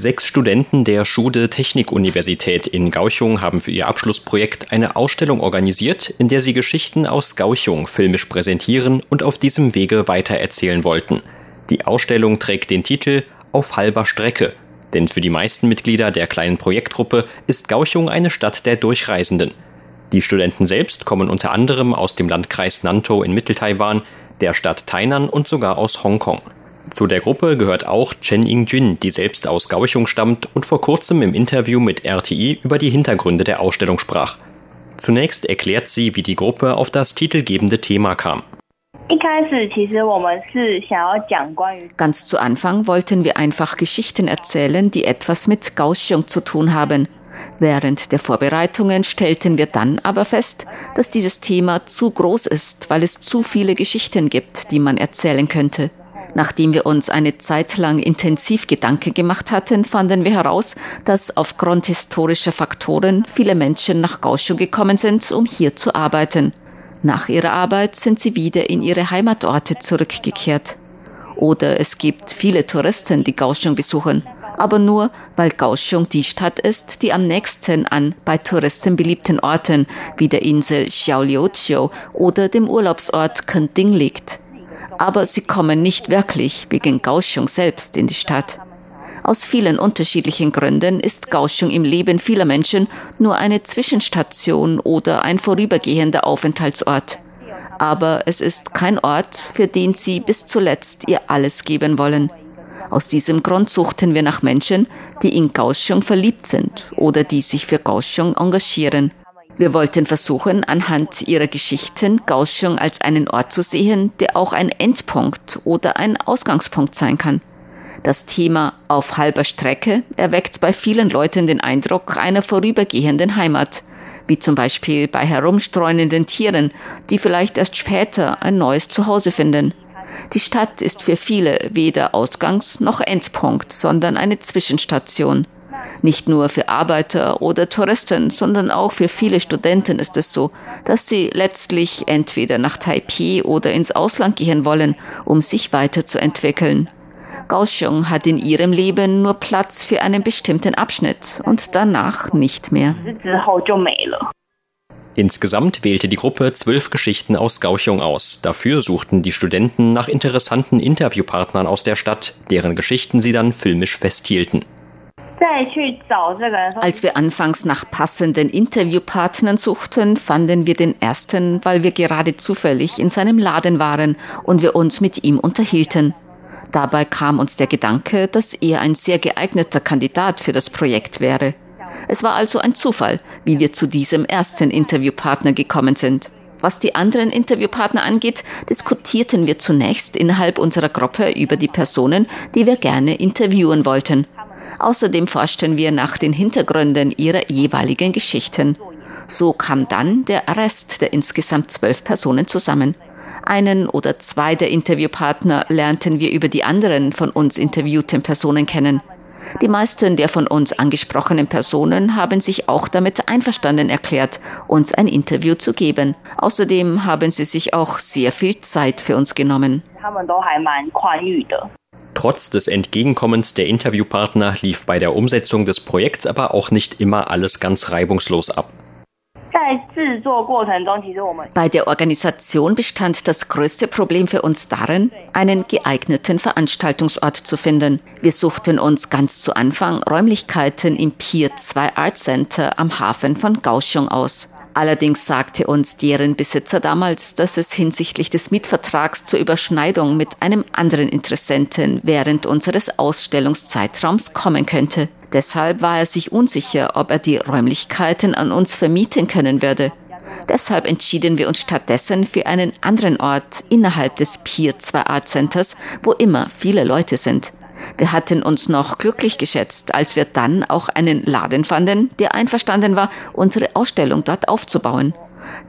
Sechs 0.00 0.26
Studenten 0.26 0.84
der 0.84 1.04
Schude 1.04 1.50
Technikuniversität 1.50 2.68
in 2.68 2.92
Gauchung 2.92 3.40
haben 3.40 3.60
für 3.60 3.72
ihr 3.72 3.88
Abschlussprojekt 3.88 4.70
eine 4.70 4.94
Ausstellung 4.94 5.40
organisiert, 5.40 6.14
in 6.18 6.28
der 6.28 6.40
sie 6.40 6.52
Geschichten 6.52 7.04
aus 7.04 7.34
Gauchung 7.34 7.88
filmisch 7.88 8.26
präsentieren 8.26 9.02
und 9.08 9.24
auf 9.24 9.38
diesem 9.38 9.74
Wege 9.74 10.06
weitererzählen 10.06 10.84
wollten. 10.84 11.20
Die 11.68 11.84
Ausstellung 11.84 12.38
trägt 12.38 12.70
den 12.70 12.84
Titel 12.84 13.24
Auf 13.50 13.76
halber 13.76 14.06
Strecke, 14.06 14.52
denn 14.94 15.08
für 15.08 15.20
die 15.20 15.30
meisten 15.30 15.66
Mitglieder 15.66 16.12
der 16.12 16.28
kleinen 16.28 16.58
Projektgruppe 16.58 17.24
ist 17.48 17.66
Gauchung 17.68 18.08
eine 18.08 18.30
Stadt 18.30 18.66
der 18.66 18.76
Durchreisenden. 18.76 19.50
Die 20.12 20.22
Studenten 20.22 20.68
selbst 20.68 21.06
kommen 21.06 21.28
unter 21.28 21.50
anderem 21.50 21.92
aus 21.92 22.14
dem 22.14 22.28
Landkreis 22.28 22.84
Nantou 22.84 23.24
in 23.24 23.34
Mitteltaiwan, 23.34 24.02
der 24.40 24.54
Stadt 24.54 24.86
Tainan 24.86 25.28
und 25.28 25.48
sogar 25.48 25.76
aus 25.76 26.04
Hongkong. 26.04 26.40
Zu 26.90 27.06
der 27.06 27.20
Gruppe 27.20 27.56
gehört 27.56 27.86
auch 27.86 28.14
Chen 28.14 28.44
Yingjun, 28.44 28.98
die 29.00 29.10
selbst 29.10 29.46
aus 29.46 29.68
Gauchung 29.68 30.06
stammt 30.06 30.48
und 30.54 30.66
vor 30.66 30.80
kurzem 30.80 31.22
im 31.22 31.34
Interview 31.34 31.80
mit 31.80 32.04
RTI 32.04 32.60
über 32.62 32.78
die 32.78 32.90
Hintergründe 32.90 33.44
der 33.44 33.60
Ausstellung 33.60 33.98
sprach. 33.98 34.38
Zunächst 34.96 35.46
erklärt 35.46 35.88
sie, 35.88 36.16
wie 36.16 36.22
die 36.22 36.34
Gruppe 36.34 36.76
auf 36.76 36.90
das 36.90 37.14
titelgebende 37.14 37.80
Thema 37.80 38.14
kam. 38.14 38.42
Ganz 41.96 42.26
zu 42.26 42.38
Anfang 42.38 42.86
wollten 42.86 43.24
wir 43.24 43.36
einfach 43.36 43.76
Geschichten 43.76 44.28
erzählen, 44.28 44.90
die 44.90 45.04
etwas 45.04 45.46
mit 45.46 45.76
Kaohsiung 45.76 46.26
zu 46.26 46.40
tun 46.40 46.74
haben. 46.74 47.08
Während 47.58 48.12
der 48.12 48.18
Vorbereitungen 48.18 49.04
stellten 49.04 49.58
wir 49.58 49.66
dann 49.66 49.98
aber 50.00 50.24
fest, 50.24 50.66
dass 50.94 51.10
dieses 51.10 51.40
Thema 51.40 51.86
zu 51.86 52.10
groß 52.10 52.46
ist, 52.46 52.90
weil 52.90 53.02
es 53.02 53.20
zu 53.20 53.42
viele 53.42 53.74
Geschichten 53.74 54.28
gibt, 54.28 54.70
die 54.72 54.78
man 54.78 54.96
erzählen 54.96 55.48
könnte. 55.48 55.90
Nachdem 56.38 56.72
wir 56.72 56.86
uns 56.86 57.10
eine 57.10 57.38
Zeit 57.38 57.78
lang 57.78 57.98
intensiv 57.98 58.68
Gedanken 58.68 59.12
gemacht 59.12 59.50
hatten, 59.50 59.84
fanden 59.84 60.24
wir 60.24 60.30
heraus, 60.30 60.76
dass 61.04 61.36
aufgrund 61.36 61.86
historischer 61.86 62.52
Faktoren 62.52 63.24
viele 63.26 63.56
Menschen 63.56 64.00
nach 64.00 64.20
Kaohsiung 64.20 64.56
gekommen 64.56 64.98
sind, 64.98 65.32
um 65.32 65.46
hier 65.46 65.74
zu 65.74 65.96
arbeiten. 65.96 66.52
Nach 67.02 67.28
ihrer 67.28 67.50
Arbeit 67.50 67.96
sind 67.96 68.20
sie 68.20 68.36
wieder 68.36 68.70
in 68.70 68.82
ihre 68.82 69.10
Heimatorte 69.10 69.80
zurückgekehrt. 69.80 70.76
Oder 71.34 71.80
es 71.80 71.98
gibt 71.98 72.30
viele 72.30 72.64
Touristen, 72.64 73.24
die 73.24 73.32
Kaohsiung 73.32 73.74
besuchen, 73.74 74.22
aber 74.56 74.78
nur, 74.78 75.10
weil 75.34 75.50
Kaohsiung 75.50 76.08
die 76.08 76.22
Stadt 76.22 76.60
ist, 76.60 77.02
die 77.02 77.12
am 77.12 77.26
nächsten 77.26 77.84
an 77.84 78.14
bei 78.24 78.38
Touristen 78.38 78.94
beliebten 78.94 79.40
Orten 79.40 79.88
wie 80.18 80.28
der 80.28 80.42
Insel 80.42 80.86
Xiaoliuqiu 80.86 81.90
oder 82.12 82.48
dem 82.48 82.68
Urlaubsort 82.68 83.48
Kending 83.48 83.92
liegt 83.92 84.38
aber 84.98 85.24
sie 85.26 85.42
kommen 85.42 85.80
nicht 85.80 86.10
wirklich 86.10 86.66
wegen 86.70 87.00
Kaohsiung 87.00 87.48
selbst 87.48 87.96
in 87.96 88.06
die 88.06 88.14
Stadt. 88.14 88.58
Aus 89.22 89.44
vielen 89.44 89.78
unterschiedlichen 89.78 90.52
Gründen 90.52 91.00
ist 91.00 91.30
Kaohsiung 91.30 91.70
im 91.70 91.84
Leben 91.84 92.18
vieler 92.18 92.44
Menschen 92.44 92.88
nur 93.18 93.36
eine 93.36 93.62
Zwischenstation 93.62 94.80
oder 94.80 95.22
ein 95.22 95.38
vorübergehender 95.38 96.26
Aufenthaltsort. 96.26 97.18
Aber 97.78 98.22
es 98.26 98.40
ist 98.40 98.74
kein 98.74 98.98
Ort, 98.98 99.36
für 99.36 99.66
den 99.66 99.94
sie 99.94 100.20
bis 100.20 100.46
zuletzt 100.46 101.08
ihr 101.08 101.20
alles 101.28 101.64
geben 101.64 101.98
wollen. 101.98 102.30
Aus 102.90 103.08
diesem 103.08 103.42
Grund 103.42 103.70
suchten 103.70 104.14
wir 104.14 104.22
nach 104.22 104.42
Menschen, 104.42 104.86
die 105.22 105.36
in 105.36 105.52
Kaohsiung 105.52 106.02
verliebt 106.02 106.46
sind 106.46 106.92
oder 106.96 107.22
die 107.22 107.42
sich 107.42 107.66
für 107.66 107.78
Kaohsiung 107.78 108.34
engagieren. 108.36 109.12
Wir 109.58 109.74
wollten 109.74 110.06
versuchen, 110.06 110.62
anhand 110.62 111.22
ihrer 111.22 111.48
Geschichten 111.48 112.24
Kaohsiung 112.24 112.78
als 112.78 113.00
einen 113.00 113.28
Ort 113.28 113.52
zu 113.52 113.64
sehen, 113.64 114.12
der 114.20 114.36
auch 114.36 114.52
ein 114.52 114.68
Endpunkt 114.68 115.58
oder 115.64 115.96
ein 115.96 116.16
Ausgangspunkt 116.16 116.94
sein 116.94 117.18
kann. 117.18 117.40
Das 118.04 118.24
Thema 118.24 118.74
auf 118.86 119.16
halber 119.16 119.42
Strecke 119.42 120.04
erweckt 120.16 120.60
bei 120.60 120.72
vielen 120.72 121.10
Leuten 121.10 121.48
den 121.48 121.60
Eindruck 121.60 122.16
einer 122.16 122.42
vorübergehenden 122.42 123.34
Heimat, 123.34 123.82
wie 124.28 124.38
zum 124.38 124.54
Beispiel 124.54 125.08
bei 125.08 125.26
herumstreunenden 125.26 126.26
Tieren, 126.26 126.70
die 127.10 127.18
vielleicht 127.18 127.58
erst 127.58 127.76
später 127.76 128.40
ein 128.40 128.58
neues 128.58 128.88
Zuhause 128.88 129.32
finden. 129.32 129.74
Die 130.34 130.40
Stadt 130.40 130.82
ist 130.82 131.02
für 131.02 131.16
viele 131.16 131.58
weder 131.72 132.14
Ausgangs- 132.14 132.78
noch 132.78 133.00
Endpunkt, 133.00 133.72
sondern 133.72 134.16
eine 134.16 134.38
Zwischenstation. 134.38 135.48
Nicht 136.02 136.28
nur 136.28 136.48
für 136.48 136.68
Arbeiter 136.68 137.42
oder 137.42 137.68
Touristen, 137.68 138.30
sondern 138.30 138.70
auch 138.70 138.92
für 138.92 139.08
viele 139.08 139.40
Studenten 139.40 139.98
ist 139.98 140.16
es 140.16 140.32
so, 140.32 140.50
dass 140.84 141.08
sie 141.08 141.30
letztlich 141.32 142.04
entweder 142.06 142.58
nach 142.58 142.78
Taipei 142.78 143.42
oder 143.44 143.72
ins 143.72 143.90
Ausland 143.90 144.36
gehen 144.36 144.64
wollen, 144.64 144.94
um 145.24 145.40
sich 145.42 145.72
weiterzuentwickeln. 145.72 146.88
Kaohsiung 147.48 148.10
hat 148.10 148.26
in 148.26 148.36
ihrem 148.36 148.72
Leben 148.72 149.22
nur 149.22 149.34
Platz 149.34 149.82
für 149.82 150.02
einen 150.02 150.22
bestimmten 150.22 150.74
Abschnitt 150.74 151.40
und 151.44 151.74
danach 151.74 152.32
nicht 152.32 152.72
mehr. 152.72 152.94
Insgesamt 155.14 155.82
wählte 155.82 156.06
die 156.08 156.16
Gruppe 156.16 156.54
zwölf 156.54 156.90
Geschichten 156.90 157.34
aus 157.34 157.60
Kaohsiung 157.60 158.00
aus. 158.00 158.40
Dafür 158.40 158.82
suchten 158.82 159.22
die 159.22 159.32
Studenten 159.32 159.92
nach 159.92 160.06
interessanten 160.06 160.78
Interviewpartnern 160.78 161.66
aus 161.66 161.82
der 161.82 161.96
Stadt, 161.96 162.34
deren 162.50 162.76
Geschichten 162.76 163.20
sie 163.20 163.32
dann 163.32 163.52
filmisch 163.52 163.98
festhielten. 163.98 164.64
Als 166.80 167.02
wir 167.02 167.16
anfangs 167.16 167.64
nach 167.64 167.90
passenden 167.90 168.50
Interviewpartnern 168.50 169.56
suchten, 169.56 170.16
fanden 170.16 170.66
wir 170.66 170.74
den 170.74 171.00
ersten, 171.00 171.64
weil 171.64 171.82
wir 171.82 171.92
gerade 171.92 172.36
zufällig 172.36 172.98
in 172.98 173.10
seinem 173.10 173.38
Laden 173.38 173.78
waren 173.78 174.16
und 174.42 174.62
wir 174.62 174.74
uns 174.74 175.00
mit 175.00 175.24
ihm 175.24 175.38
unterhielten. 175.38 176.14
Dabei 176.72 177.04
kam 177.04 177.38
uns 177.38 177.56
der 177.56 177.66
Gedanke, 177.66 178.28
dass 178.28 178.52
er 178.54 178.80
ein 178.80 178.94
sehr 178.94 179.18
geeigneter 179.18 179.80
Kandidat 179.80 180.40
für 180.40 180.52
das 180.52 180.70
Projekt 180.70 181.20
wäre. 181.20 181.54
Es 182.08 182.22
war 182.22 182.34
also 182.34 182.58
ein 182.58 182.74
Zufall, 182.74 183.20
wie 183.44 183.58
wir 183.58 183.72
zu 183.72 183.86
diesem 183.86 184.24
ersten 184.24 184.70
Interviewpartner 184.70 185.52
gekommen 185.52 185.96
sind. 185.96 186.30
Was 186.60 186.80
die 186.80 186.94
anderen 186.94 187.30
Interviewpartner 187.30 188.02
angeht, 188.02 188.42
diskutierten 188.68 189.46
wir 189.46 189.58
zunächst 189.58 190.16
innerhalb 190.16 190.58
unserer 190.58 190.88
Gruppe 190.88 191.30
über 191.30 191.56
die 191.56 191.68
Personen, 191.68 192.26
die 192.54 192.66
wir 192.66 192.76
gerne 192.76 193.14
interviewen 193.14 193.86
wollten. 193.86 194.26
Außerdem 194.78 195.26
forschten 195.26 195.76
wir 195.76 195.92
nach 195.92 196.18
den 196.18 196.32
Hintergründen 196.32 197.12
ihrer 197.16 197.50
jeweiligen 197.50 198.12
Geschichten. 198.12 198.76
So 199.26 199.52
kam 199.52 199.88
dann 199.88 200.24
der 200.24 200.44
Rest 200.48 201.00
der 201.00 201.12
insgesamt 201.12 201.70
zwölf 201.70 202.04
Personen 202.04 202.46
zusammen. 202.46 202.94
Einen 203.44 203.88
oder 203.88 204.18
zwei 204.18 204.54
der 204.54 204.70
Interviewpartner 204.70 205.66
lernten 205.68 206.20
wir 206.20 206.30
über 206.30 206.48
die 206.48 206.64
anderen 206.64 207.12
von 207.12 207.30
uns 207.30 207.58
interviewten 207.58 208.22
Personen 208.22 208.66
kennen. 208.66 209.00
Die 209.62 209.68
meisten 209.68 210.16
der 210.16 210.28
von 210.28 210.46
uns 210.46 210.78
angesprochenen 210.78 211.46
Personen 211.46 212.16
haben 212.16 212.40
sich 212.40 212.68
auch 212.68 212.88
damit 212.88 213.28
einverstanden 213.28 213.88
erklärt, 213.88 214.40
uns 214.66 214.92
ein 214.92 215.08
Interview 215.08 215.54
zu 215.54 215.72
geben. 215.72 216.14
Außerdem 216.36 217.04
haben 217.04 217.32
sie 217.32 217.44
sich 217.44 217.74
auch 217.74 217.98
sehr 217.98 218.32
viel 218.32 218.60
Zeit 218.60 219.00
für 219.00 219.16
uns 219.16 219.34
genommen. 219.34 219.82
Trotz 222.18 222.50
des 222.50 222.66
Entgegenkommens 222.66 223.54
der 223.54 223.68
Interviewpartner 223.68 224.56
lief 224.60 224.84
bei 224.84 224.98
der 224.98 225.14
Umsetzung 225.14 225.66
des 225.66 225.78
Projekts 225.78 226.26
aber 226.26 226.52
auch 226.52 226.72
nicht 226.72 227.00
immer 227.00 227.30
alles 227.30 227.60
ganz 227.60 227.92
reibungslos 227.92 228.50
ab. 228.50 228.72
Bei 231.54 231.68
der 231.68 231.86
Organisation 231.86 232.74
bestand 232.74 233.28
das 233.28 233.48
größte 233.48 233.86
Problem 233.86 234.26
für 234.26 234.42
uns 234.42 234.66
darin, 234.66 235.12
einen 235.32 235.64
geeigneten 235.68 236.40
Veranstaltungsort 236.40 237.36
zu 237.36 237.56
finden. 237.56 238.00
Wir 238.20 238.32
suchten 238.32 238.80
uns 238.80 239.10
ganz 239.10 239.40
zu 239.40 239.54
Anfang 239.54 240.02
Räumlichkeiten 240.02 240.96
im 240.96 241.12
Pier 241.12 241.54
2 241.54 241.94
Art 241.94 242.18
Center 242.18 242.80
am 242.80 242.98
Hafen 242.98 243.36
von 243.36 243.62
Kaohsiung 243.62 244.08
aus. 244.08 244.57
Allerdings 244.78 245.26
sagte 245.26 245.66
uns 245.66 245.96
deren 245.96 246.36
Besitzer 246.36 246.78
damals, 246.78 247.34
dass 247.34 247.56
es 247.56 247.72
hinsichtlich 247.72 248.30
des 248.30 248.52
Mietvertrags 248.52 249.24
zur 249.24 249.40
Überschneidung 249.40 250.16
mit 250.16 250.28
einem 250.38 250.64
anderen 250.70 251.08
Interessenten 251.08 251.98
während 252.04 252.46
unseres 252.46 252.96
Ausstellungszeitraums 252.96 254.34
kommen 254.34 254.66
könnte. 254.66 255.08
Deshalb 255.32 255.82
war 255.82 255.98
er 255.98 256.06
sich 256.06 256.30
unsicher, 256.30 256.92
ob 256.94 257.10
er 257.10 257.18
die 257.18 257.38
Räumlichkeiten 257.38 258.36
an 258.36 258.52
uns 258.52 258.72
vermieten 258.72 259.26
können 259.26 259.62
würde. 259.62 259.90
Deshalb 260.48 260.86
entschieden 260.86 261.38
wir 261.38 261.48
uns 261.48 261.58
stattdessen 261.58 262.24
für 262.24 262.46
einen 262.46 262.72
anderen 262.80 263.18
Ort 263.18 263.64
innerhalb 263.70 264.14
des 264.14 264.38
Pier 264.44 264.78
2 264.78 265.06
Art 265.06 265.26
Centers, 265.26 265.76
wo 266.04 266.12
immer 266.12 266.48
viele 266.50 266.84
Leute 266.84 267.16
sind. 267.16 267.50
Wir 267.96 268.12
hatten 268.12 268.42
uns 268.42 268.68
noch 268.68 268.98
glücklich 268.98 269.38
geschätzt, 269.38 269.94
als 269.94 270.16
wir 270.16 270.24
dann 270.24 270.64
auch 270.64 270.88
einen 270.88 271.22
Laden 271.24 271.64
fanden, 271.64 272.10
der 272.18 272.34
einverstanden 272.34 272.96
war, 272.96 273.10
unsere 273.32 273.74
Ausstellung 273.74 274.24
dort 274.24 274.48
aufzubauen. 274.48 275.14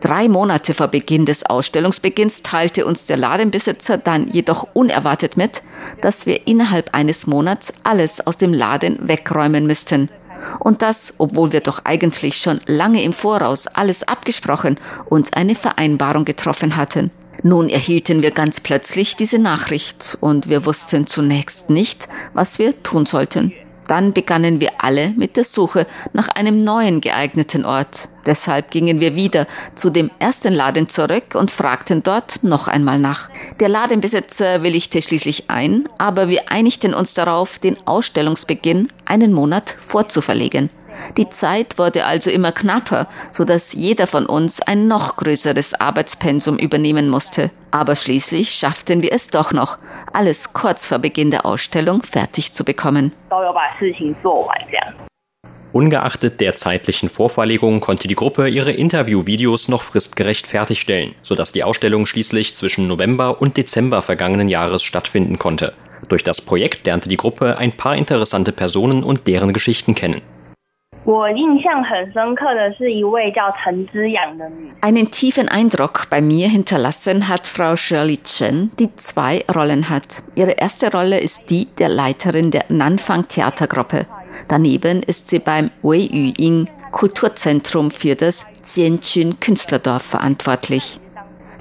Drei 0.02 0.28
Monate 0.28 0.74
vor 0.74 0.88
Beginn 0.88 1.26
des 1.26 1.46
Ausstellungsbeginns 1.46 2.44
teilte 2.44 2.86
uns 2.86 3.06
der 3.06 3.18
Ladenbesitzer 3.18 3.98
dann 3.98 4.28
jedoch 4.30 4.68
unerwartet 4.74 5.38
mit, 5.38 5.62
dass 6.02 6.26
wir 6.26 6.48
innerhalb 6.48 6.94
eines 6.94 7.28
Monats 7.28 7.74
alles 7.84 8.26
aus 8.26 8.38
dem 8.38 8.54
Laden 8.54 8.98
wegräumen 9.08 9.68
müssten. 9.68 10.10
Und 10.60 10.82
das, 10.82 11.16
obwohl 11.18 11.52
wir 11.52 11.62
doch 11.62 11.84
eigentlich 11.84 12.38
schon 12.38 12.62
lange 12.66 13.04
im 13.04 13.14
Voraus 13.14 13.68
alles 13.68 14.08
abgesprochen 14.08 14.80
und 15.06 15.36
eine 15.36 15.56
Vereinbarung 15.56 16.24
getroffen 16.26 16.78
hatten. 16.78 17.12
Nun 17.44 17.70
erhielten 17.70 18.22
wir 18.22 18.32
ganz 18.32 18.60
plötzlich 18.60 19.16
diese 19.16 19.40
Nachricht 19.40 20.18
und 20.20 20.50
wir 20.50 20.66
wussten 20.66 21.08
zunächst 21.08 21.70
nicht, 21.70 22.08
was 22.34 22.60
wir 22.60 22.84
tun 22.84 23.06
sollten. 23.06 23.54
Dann 23.88 24.14
begannen 24.14 24.62
wir 24.62 24.84
alle 24.84 25.14
mit 25.18 25.36
der 25.36 25.46
Suche 25.46 25.88
nach 26.14 26.30
einem 26.30 26.60
neuen 26.60 27.02
geeigneten 27.02 27.66
Ort. 27.66 28.08
Deshalb 28.28 28.70
gingen 28.70 29.00
wir 29.00 29.16
wieder 29.16 29.48
zu 29.74 29.90
dem 29.90 30.12
ersten 30.20 30.54
Laden 30.54 30.90
zurück 30.90 31.34
und 31.34 31.50
fragten 31.50 32.04
dort 32.04 32.44
noch 32.44 32.68
einmal 32.68 33.00
nach. 33.00 33.32
Der 33.60 33.68
Ladenbesitzer 33.68 34.62
willigte 34.62 35.02
schließlich 35.02 35.50
ein, 35.50 35.90
aber 35.98 36.30
wir 36.30 36.52
einigten 36.52 36.94
uns 36.94 37.16
darauf, 37.16 37.58
den 37.58 37.78
Ausstellungsbeginn 37.88 38.90
einen 39.06 39.34
Monat 39.34 39.74
vorzuverlegen. 39.80 40.70
Die 41.18 41.30
Zeit 41.30 41.78
wurde 41.78 42.06
also 42.06 42.30
immer 42.30 42.52
knapper, 42.52 43.08
so 43.32 43.46
dass 43.46 43.74
jeder 43.74 44.08
von 44.08 44.26
uns 44.26 44.62
ein 44.62 44.88
noch 44.88 45.18
größeres 45.18 45.80
Arbeitspensum 45.80 46.58
übernehmen 46.58 47.10
musste. 47.10 47.52
Aber 47.72 47.96
schließlich 47.96 48.52
schafften 48.52 49.02
wir 49.02 49.12
es 49.14 49.28
doch 49.30 49.52
noch, 49.52 49.78
alles 50.14 50.54
kurz 50.54 50.86
vor 50.86 51.00
Beginn 51.00 51.32
der 51.32 51.46
Ausstellung 51.46 52.04
fertig 52.04 52.52
zu 52.52 52.64
bekommen. 52.64 53.14
Ungeachtet 55.72 56.42
der 56.42 56.56
zeitlichen 56.56 57.10
Vorverlegung 57.10 57.80
konnte 57.80 58.08
die 58.08 58.16
Gruppe 58.16 58.48
ihre 58.48 58.72
Interviewvideos 58.72 59.68
noch 59.68 59.84
fristgerecht 59.84 60.48
fertigstellen, 60.48 61.14
sodass 61.22 61.52
die 61.52 61.64
Ausstellung 61.64 62.08
schließlich 62.08 62.56
zwischen 62.56 62.88
November 62.88 63.40
und 63.40 63.56
Dezember 63.56 64.02
vergangenen 64.02 64.50
Jahres 64.50 64.82
stattfinden 64.82 65.38
konnte. 65.38 65.74
Durch 66.08 66.24
das 66.24 66.42
Projekt 66.42 66.88
lernte 66.88 67.08
die 67.08 67.18
Gruppe 67.18 67.58
ein 67.58 67.72
paar 67.72 67.96
interessante 67.96 68.52
Personen 68.52 69.04
und 69.04 69.28
deren 69.28 69.54
Geschichten 69.54 69.94
kennen. 69.94 70.22
Einen 74.82 75.10
tiefen 75.10 75.50
Eindruck 75.50 76.08
bei 76.12 76.22
mir 76.22 76.48
hinterlassen 76.48 77.28
hat 77.28 77.48
Frau 77.48 77.76
Shirley 77.76 78.18
Chen, 78.18 78.70
die 78.78 78.96
zwei 78.96 79.44
Rollen 79.56 79.90
hat. 79.90 80.22
Ihre 80.36 80.52
erste 80.52 80.92
Rolle 80.92 81.20
ist 81.20 81.50
die 81.50 81.66
der 81.80 81.90
Leiterin 81.90 82.52
der 82.52 82.66
Nanfang 82.70 83.28
Theatergruppe. 83.28 84.06
Daneben 84.50 85.02
ist 85.02 85.32
sie 85.32 85.40
beim 85.40 85.72
Wei 85.82 86.08
Yu 86.12 86.66
Kulturzentrum 86.92 87.90
für 87.90 88.16
das 88.16 88.46
Jianjun 88.64 89.40
Künstlerdorf 89.40 90.04
verantwortlich. 90.04 91.00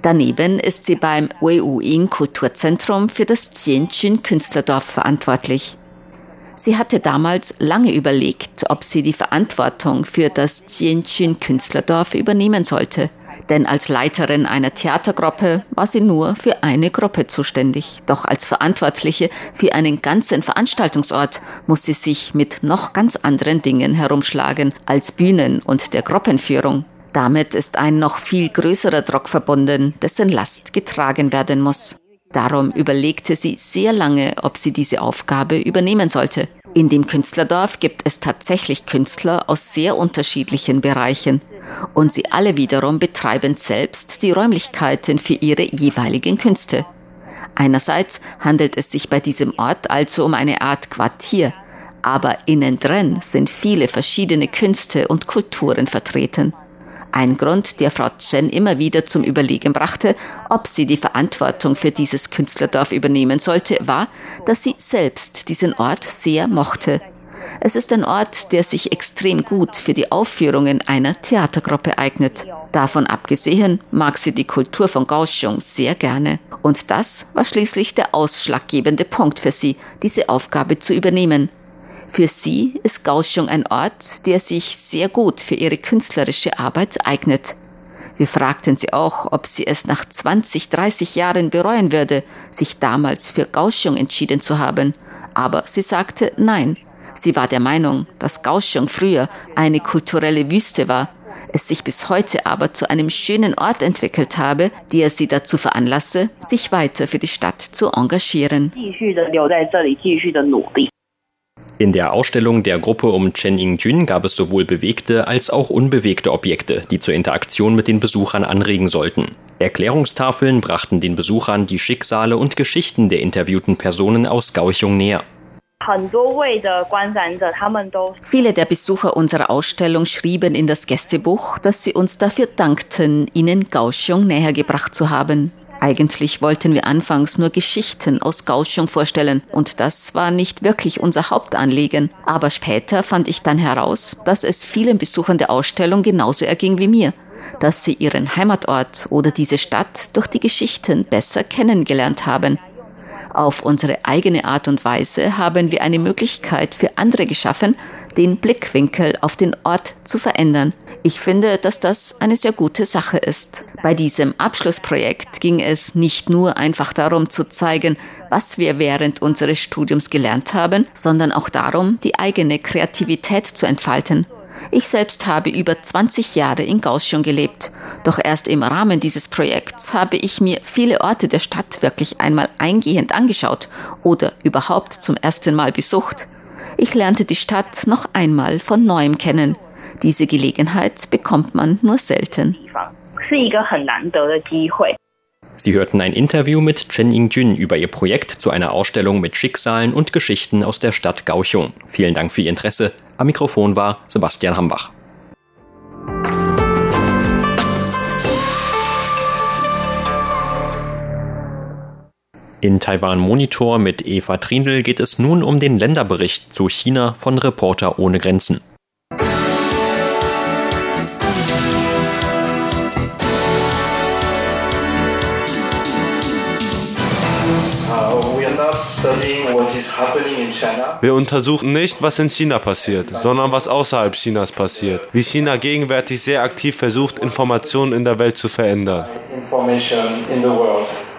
Daneben 0.03 0.61
ist 0.61 0.85
sie 0.85 0.97
beim 0.97 1.31
Wei 1.41 1.55
Yu 1.55 2.07
Kulturzentrum 2.09 3.09
für 3.09 3.25
das 3.25 3.51
Jianjun 3.65 4.23
Künstlerdorf 4.23 4.85
verantwortlich. 4.85 5.79
Sie 6.59 6.77
hatte 6.77 6.99
damals 6.99 7.55
lange 7.61 7.95
überlegt, 7.95 8.65
ob 8.69 8.83
sie 8.83 9.05
die 9.05 9.13
Verantwortung 9.13 10.05
für 10.05 10.29
das 10.29 10.65
Jianjun 10.67 11.39
Künstlerdorf 11.39 12.15
übernehmen 12.15 12.65
sollte. 12.65 13.11
Denn 13.49 13.65
als 13.65 13.89
Leiterin 13.89 14.45
einer 14.45 14.75
Theatergruppe 14.75 15.63
war 15.71 15.87
sie 15.87 16.01
nur 16.01 16.35
für 16.35 16.65
eine 16.65 16.91
Gruppe 16.91 17.29
zuständig. 17.29 18.01
Doch 18.07 18.25
als 18.25 18.45
Verantwortliche 18.45 19.31
für 19.55 19.73
einen 19.73 20.03
ganzen 20.03 20.43
Veranstaltungsort 20.43 21.43
muss 21.69 21.85
sie 21.85 21.93
sich 21.93 22.35
mit 22.35 22.65
noch 22.65 22.93
ganz 22.93 23.15
anderen 23.15 23.63
Dingen 23.63 23.95
herumschlagen 23.95 24.75
als 24.85 25.13
Bühnen 25.13 25.63
und 25.65 25.95
der 25.95 26.03
Gruppenführung. 26.03 26.85
Damit 27.13 27.55
ist 27.55 27.79
ein 27.79 28.01
noch 28.01 28.19
viel 28.19 28.49
größerer 28.49 29.03
Druck 29.03 29.29
verbunden, 29.29 29.95
dessen 30.03 30.29
Last 30.29 30.73
getragen 30.73 31.33
werden 31.33 31.61
muss. 31.61 31.95
Darum 32.33 32.71
überlegte 32.73 33.37
sie 33.37 33.57
sehr 33.59 33.93
lange, 33.93 34.35
ob 34.43 34.59
sie 34.59 34.73
diese 34.73 35.01
Aufgabe 35.01 35.59
übernehmen 35.59 36.11
sollte. 36.11 36.49
In 36.75 36.89
dem 36.89 37.07
Künstlerdorf 37.07 37.81
gibt 37.81 38.03
es 38.05 38.21
tatsächlich 38.21 38.85
Künstler 38.85 39.49
aus 39.49 39.73
sehr 39.73 39.97
unterschiedlichen 39.97 40.81
Bereichen. 40.81 41.41
Und 41.95 42.13
sie 42.13 42.31
alle 42.31 42.57
wiederum 42.57 42.99
betreiben 42.99 43.57
selbst 43.57 44.23
die 44.23 44.31
Räumlichkeiten 44.31 45.19
für 45.19 45.35
ihre 45.35 45.63
jeweiligen 45.63 46.39
Künste. 46.39 46.85
Einerseits 47.55 48.21
handelt 48.41 48.77
es 48.77 48.91
sich 48.91 49.09
bei 49.09 49.21
diesem 49.21 49.55
Ort 49.59 49.91
also 49.91 50.25
um 50.25 50.35
eine 50.35 50.61
Art 50.61 50.91
Quartier, 50.91 51.53
aber 52.03 52.39
innen 52.47 52.79
drin 52.79 53.19
sind 53.23 53.51
viele 53.51 53.89
verschiedene 53.89 54.49
Künste 54.49 55.09
und 55.09 55.27
Kulturen 55.27 55.87
vertreten. 55.87 56.53
Ein 57.19 57.37
Grund, 57.37 57.81
der 57.81 57.91
Frau 57.91 58.11
Chen 58.17 58.49
immer 58.49 58.79
wieder 58.79 59.05
zum 59.05 59.25
Überlegen 59.25 59.73
brachte, 59.73 60.15
ob 60.51 60.69
sie 60.69 60.87
die 60.87 60.97
Verantwortung 60.97 61.75
für 61.75 61.91
dieses 61.91 62.31
Künstlerdorf 62.31 62.93
übernehmen 62.93 63.41
sollte, 63.41 63.77
war, 63.81 64.07
dass 64.47 64.63
sie 64.63 64.77
selbst 64.79 65.49
diesen 65.49 65.75
Ort 65.75 66.05
sehr 66.05 66.47
mochte. 66.47 67.01
Es 67.61 67.75
ist 67.75 67.93
ein 67.93 68.05
Ort, 68.05 68.53
der 68.53 68.63
sich 68.63 68.93
extrem 68.93 69.43
gut 69.43 69.75
für 69.75 69.95
die 69.95 70.13
Aufführungen 70.13 70.81
einer 70.87 71.21
Theatergruppe 71.21 71.99
eignet. 71.99 72.47
Davon 72.71 73.09
abgesehen 73.09 73.81
mag 73.91 74.17
sie 74.17 74.31
die 74.31 74.47
Kultur 74.47 74.87
von 74.87 75.05
Kaohsiung 75.05 75.59
sehr 75.59 75.97
gerne. 75.97 76.39
Und 76.63 76.89
das 76.89 77.27
war 77.35 77.45
schließlich 77.45 77.97
der 77.97 78.15
ausschlaggebende 78.15 79.05
Punkt 79.05 79.41
für 79.41 79.51
sie, 79.51 79.75
diese 80.05 80.29
Aufgabe 80.29 80.79
zu 80.79 80.95
übernehmen. 80.95 81.49
Für 82.09 82.27
sie 82.27 82.75
ist 82.83 83.05
Kaohsiung 83.05 83.49
ein 83.49 83.67
Ort, 83.67 84.27
der 84.27 84.41
sich 84.41 84.77
sehr 84.77 85.09
gut 85.09 85.41
für 85.41 85.55
ihre 85.55 85.77
künstlerische 85.77 86.59
Arbeit 86.59 87.07
eignet. 87.07 87.55
Wir 88.17 88.27
fragten 88.27 88.77
sie 88.77 88.93
auch, 88.93 89.31
ob 89.31 89.47
sie 89.47 89.67
es 89.67 89.87
nach 89.87 90.05
20, 90.05 90.71
30 90.71 91.15
Jahren 91.15 91.51
bereuen 91.51 91.93
würde, 91.93 92.25
sich 92.51 92.79
damals 92.81 93.31
für 93.31 93.45
Kaohsiung 93.45 93.97
entschieden 93.97 94.41
zu 94.41 94.59
haben. 94.59 94.95
Aber 95.35 95.63
sie 95.67 95.83
sagte 95.83 96.33
nein. 96.37 96.77
Sie 97.15 97.37
war 97.37 97.47
der 97.47 97.61
Meinung, 97.61 98.07
dass 98.19 98.43
Kaohsiung 98.43 98.89
früher 98.89 99.29
eine 99.55 99.81
kulturelle 99.81 100.51
Wüste 100.51 100.89
war, 100.89 101.09
es 101.53 101.69
sich 101.69 101.83
bis 101.85 102.09
heute 102.09 102.47
aber 102.47 102.75
zu 102.75 102.91
einem 102.91 103.11
schönen 103.11 103.55
Ort 103.55 103.83
entwickelt 103.83 104.39
habe, 104.39 104.71
der 104.93 105.11
sie 105.11 105.27
dazu 105.27 105.57
veranlasse, 105.57 106.31
sich 106.41 106.73
weiter 106.73 107.07
für 107.07 107.19
die 107.19 107.27
Stadt 107.27 107.61
zu 107.61 107.91
engagieren. 107.93 108.73
In 111.81 111.93
der 111.93 112.13
Ausstellung 112.13 112.65
der 112.65 112.81
Gruppe 112.81 113.07
um 113.07 113.33
Chen 113.33 113.57
Yingjun 113.57 114.05
gab 114.05 114.25
es 114.25 114.35
sowohl 114.35 114.65
bewegte 114.65 115.29
als 115.29 115.49
auch 115.49 115.71
unbewegte 115.71 116.33
Objekte, 116.33 116.83
die 116.91 116.99
zur 116.99 117.15
Interaktion 117.15 117.77
mit 117.77 117.87
den 117.87 118.01
Besuchern 118.01 118.43
anregen 118.43 118.89
sollten. 118.89 119.37
Erklärungstafeln 119.61 120.61
brachten 120.61 120.99
den 120.99 121.15
Besuchern 121.15 121.67
die 121.67 121.79
Schicksale 121.79 122.37
und 122.37 122.57
Geschichten 122.57 123.09
der 123.09 123.21
interviewten 123.21 123.77
Personen 123.77 124.27
aus 124.27 124.53
Kaohsiung 124.53 124.97
näher. 124.97 125.23
Viele 128.23 128.53
der 128.53 128.65
Besucher 128.65 129.17
unserer 129.17 129.49
Ausstellung 129.49 130.05
schrieben 130.05 130.57
in 130.57 130.67
das 130.67 130.87
Gästebuch, 130.87 131.59
dass 131.59 131.85
sie 131.85 131.95
uns 131.95 132.19
dafür 132.19 132.49
dankten, 132.57 133.31
ihnen 133.35 133.71
Kaohsiung 133.71 134.27
nähergebracht 134.27 134.97
zu 134.97 135.11
haben. 135.11 135.53
Eigentlich 135.81 136.43
wollten 136.43 136.75
wir 136.75 136.87
anfangs 136.87 137.39
nur 137.39 137.51
Geschichten 137.51 138.21
aus 138.21 138.45
Kaohsiung 138.45 138.89
vorstellen 138.89 139.43
und 139.53 139.81
das 139.81 140.15
war 140.15 140.31
nicht 140.31 140.65
wirklich 140.65 141.01
unser 141.01 141.31
Hauptanliegen. 141.31 142.11
Aber 142.27 142.51
später 142.51 143.03
fand 143.03 143.29
ich 143.29 143.43
dann 143.43 143.59
heraus, 143.59 144.17
dass 144.25 144.43
es 144.43 144.65
vielen 144.65 144.99
Besuchern 144.99 145.39
der 145.39 145.51
Ausstellung 145.51 146.03
genauso 146.03 146.45
erging 146.45 146.79
wie 146.79 146.89
mir, 146.89 147.13
dass 147.61 147.85
sie 147.85 147.95
ihren 147.95 148.35
Heimatort 148.35 149.07
oder 149.11 149.31
diese 149.31 149.59
Stadt 149.59 150.17
durch 150.17 150.27
die 150.27 150.41
Geschichten 150.41 151.05
besser 151.05 151.45
kennengelernt 151.45 152.27
haben. 152.27 152.59
Auf 153.33 153.63
unsere 153.63 154.05
eigene 154.05 154.45
Art 154.45 154.67
und 154.67 154.85
Weise 154.85 155.39
haben 155.39 155.71
wir 155.71 155.83
eine 155.83 155.99
Möglichkeit 155.99 156.75
für 156.75 156.97
andere 156.97 157.27
geschaffen, 157.27 157.77
den 158.17 158.39
Blickwinkel 158.39 159.15
auf 159.21 159.37
den 159.37 159.55
Ort 159.65 159.95
zu 160.05 160.19
verändern. 160.19 160.73
Ich 161.09 161.21
finde, 161.21 161.57
dass 161.57 161.81
das 161.81 162.17
eine 162.21 162.37
sehr 162.37 162.53
gute 162.53 162.85
Sache 162.85 163.17
ist. 163.17 163.65
Bei 163.83 163.95
diesem 163.95 164.35
Abschlussprojekt 164.37 165.41
ging 165.41 165.59
es 165.59 165.95
nicht 165.95 166.29
nur 166.29 166.59
einfach 166.59 166.93
darum 166.93 167.31
zu 167.31 167.49
zeigen, 167.49 167.97
was 168.29 168.59
wir 168.59 168.79
während 168.79 169.23
unseres 169.23 169.59
Studiums 169.59 170.11
gelernt 170.11 170.53
haben, 170.53 170.87
sondern 170.93 171.33
auch 171.33 171.49
darum, 171.49 171.99
die 172.05 172.19
eigene 172.19 172.59
Kreativität 172.59 173.47
zu 173.47 173.65
entfalten. 173.65 174.27
Ich 174.71 174.87
selbst 174.87 175.25
habe 175.25 175.49
über 175.49 175.81
20 175.83 176.35
Jahre 176.35 176.63
in 176.63 176.83
Kaohsiung 176.83 177.23
gelebt. 177.23 177.73
Doch 178.05 178.19
erst 178.23 178.47
im 178.47 178.63
Rahmen 178.63 179.01
dieses 179.01 179.29
Projekts 179.29 179.95
habe 179.95 180.19
ich 180.19 180.43
mir 180.43 180.61
viele 180.63 181.01
Orte 181.01 181.27
der 181.27 181.39
Stadt 181.39 181.81
wirklich 181.81 182.21
einmal 182.21 182.51
eingehend 182.59 183.13
angeschaut 183.13 183.71
oder 184.03 184.35
überhaupt 184.45 184.93
zum 184.93 185.17
ersten 185.17 185.55
Mal 185.55 185.73
besucht. 185.73 186.29
Ich 186.77 186.93
lernte 186.93 187.25
die 187.25 187.35
Stadt 187.35 187.87
noch 187.87 188.05
einmal 188.13 188.61
von 188.61 188.85
neuem 188.85 189.17
kennen. 189.17 189.57
Diese 190.03 190.27
Gelegenheit 190.27 191.11
bekommt 191.11 191.55
man 191.55 191.79
nur 191.83 191.99
selten. 191.99 192.57
Sie 195.57 195.73
hörten 195.73 196.01
ein 196.01 196.13
Interview 196.13 196.61
mit 196.61 196.89
Chen 196.89 197.11
Yingjun 197.11 197.57
über 197.57 197.77
ihr 197.77 197.89
Projekt 197.89 198.31
zu 198.31 198.51
einer 198.51 198.73
Ausstellung 198.73 199.21
mit 199.21 199.37
Schicksalen 199.37 199.93
und 199.93 200.13
Geschichten 200.13 200.63
aus 200.63 200.79
der 200.79 200.93
Stadt 200.93 201.27
Gauchung. 201.27 201.73
Vielen 201.87 202.15
Dank 202.15 202.31
für 202.31 202.43
Ihr 202.43 202.51
Interesse. 202.51 202.93
Am 203.17 203.27
Mikrofon 203.27 203.75
war 203.75 203.99
Sebastian 204.07 204.57
Hambach. 204.57 204.91
In 212.61 212.81
Taiwan 212.81 213.19
Monitor 213.19 213.79
mit 213.79 214.07
Eva 214.07 214.37
Trindl 214.37 214.83
geht 214.83 214.99
es 215.01 215.19
nun 215.19 215.45
um 215.45 215.61
den 215.61 215.79
Länderbericht 215.79 216.55
zu 216.55 216.69
China 216.69 217.15
von 217.15 217.39
Reporter 217.39 217.99
ohne 217.99 218.19
Grenzen. 218.19 218.61
Wir 231.01 231.15
untersuchen 231.15 231.73
nicht, 231.73 232.01
was 232.01 232.19
in 232.19 232.31
China 232.31 232.59
passiert, 232.59 233.17
sondern 233.17 233.53
was 233.53 233.69
außerhalb 233.69 234.15
Chinas 234.15 234.53
passiert. 234.53 235.01
Wie 235.13 235.23
China 235.23 235.57
gegenwärtig 235.57 236.23
sehr 236.23 236.43
aktiv 236.43 236.77
versucht, 236.77 237.19
Informationen 237.19 237.93
in 237.93 238.05
der 238.05 238.19
Welt 238.19 238.37
zu 238.37 238.49
verändern 238.49 239.07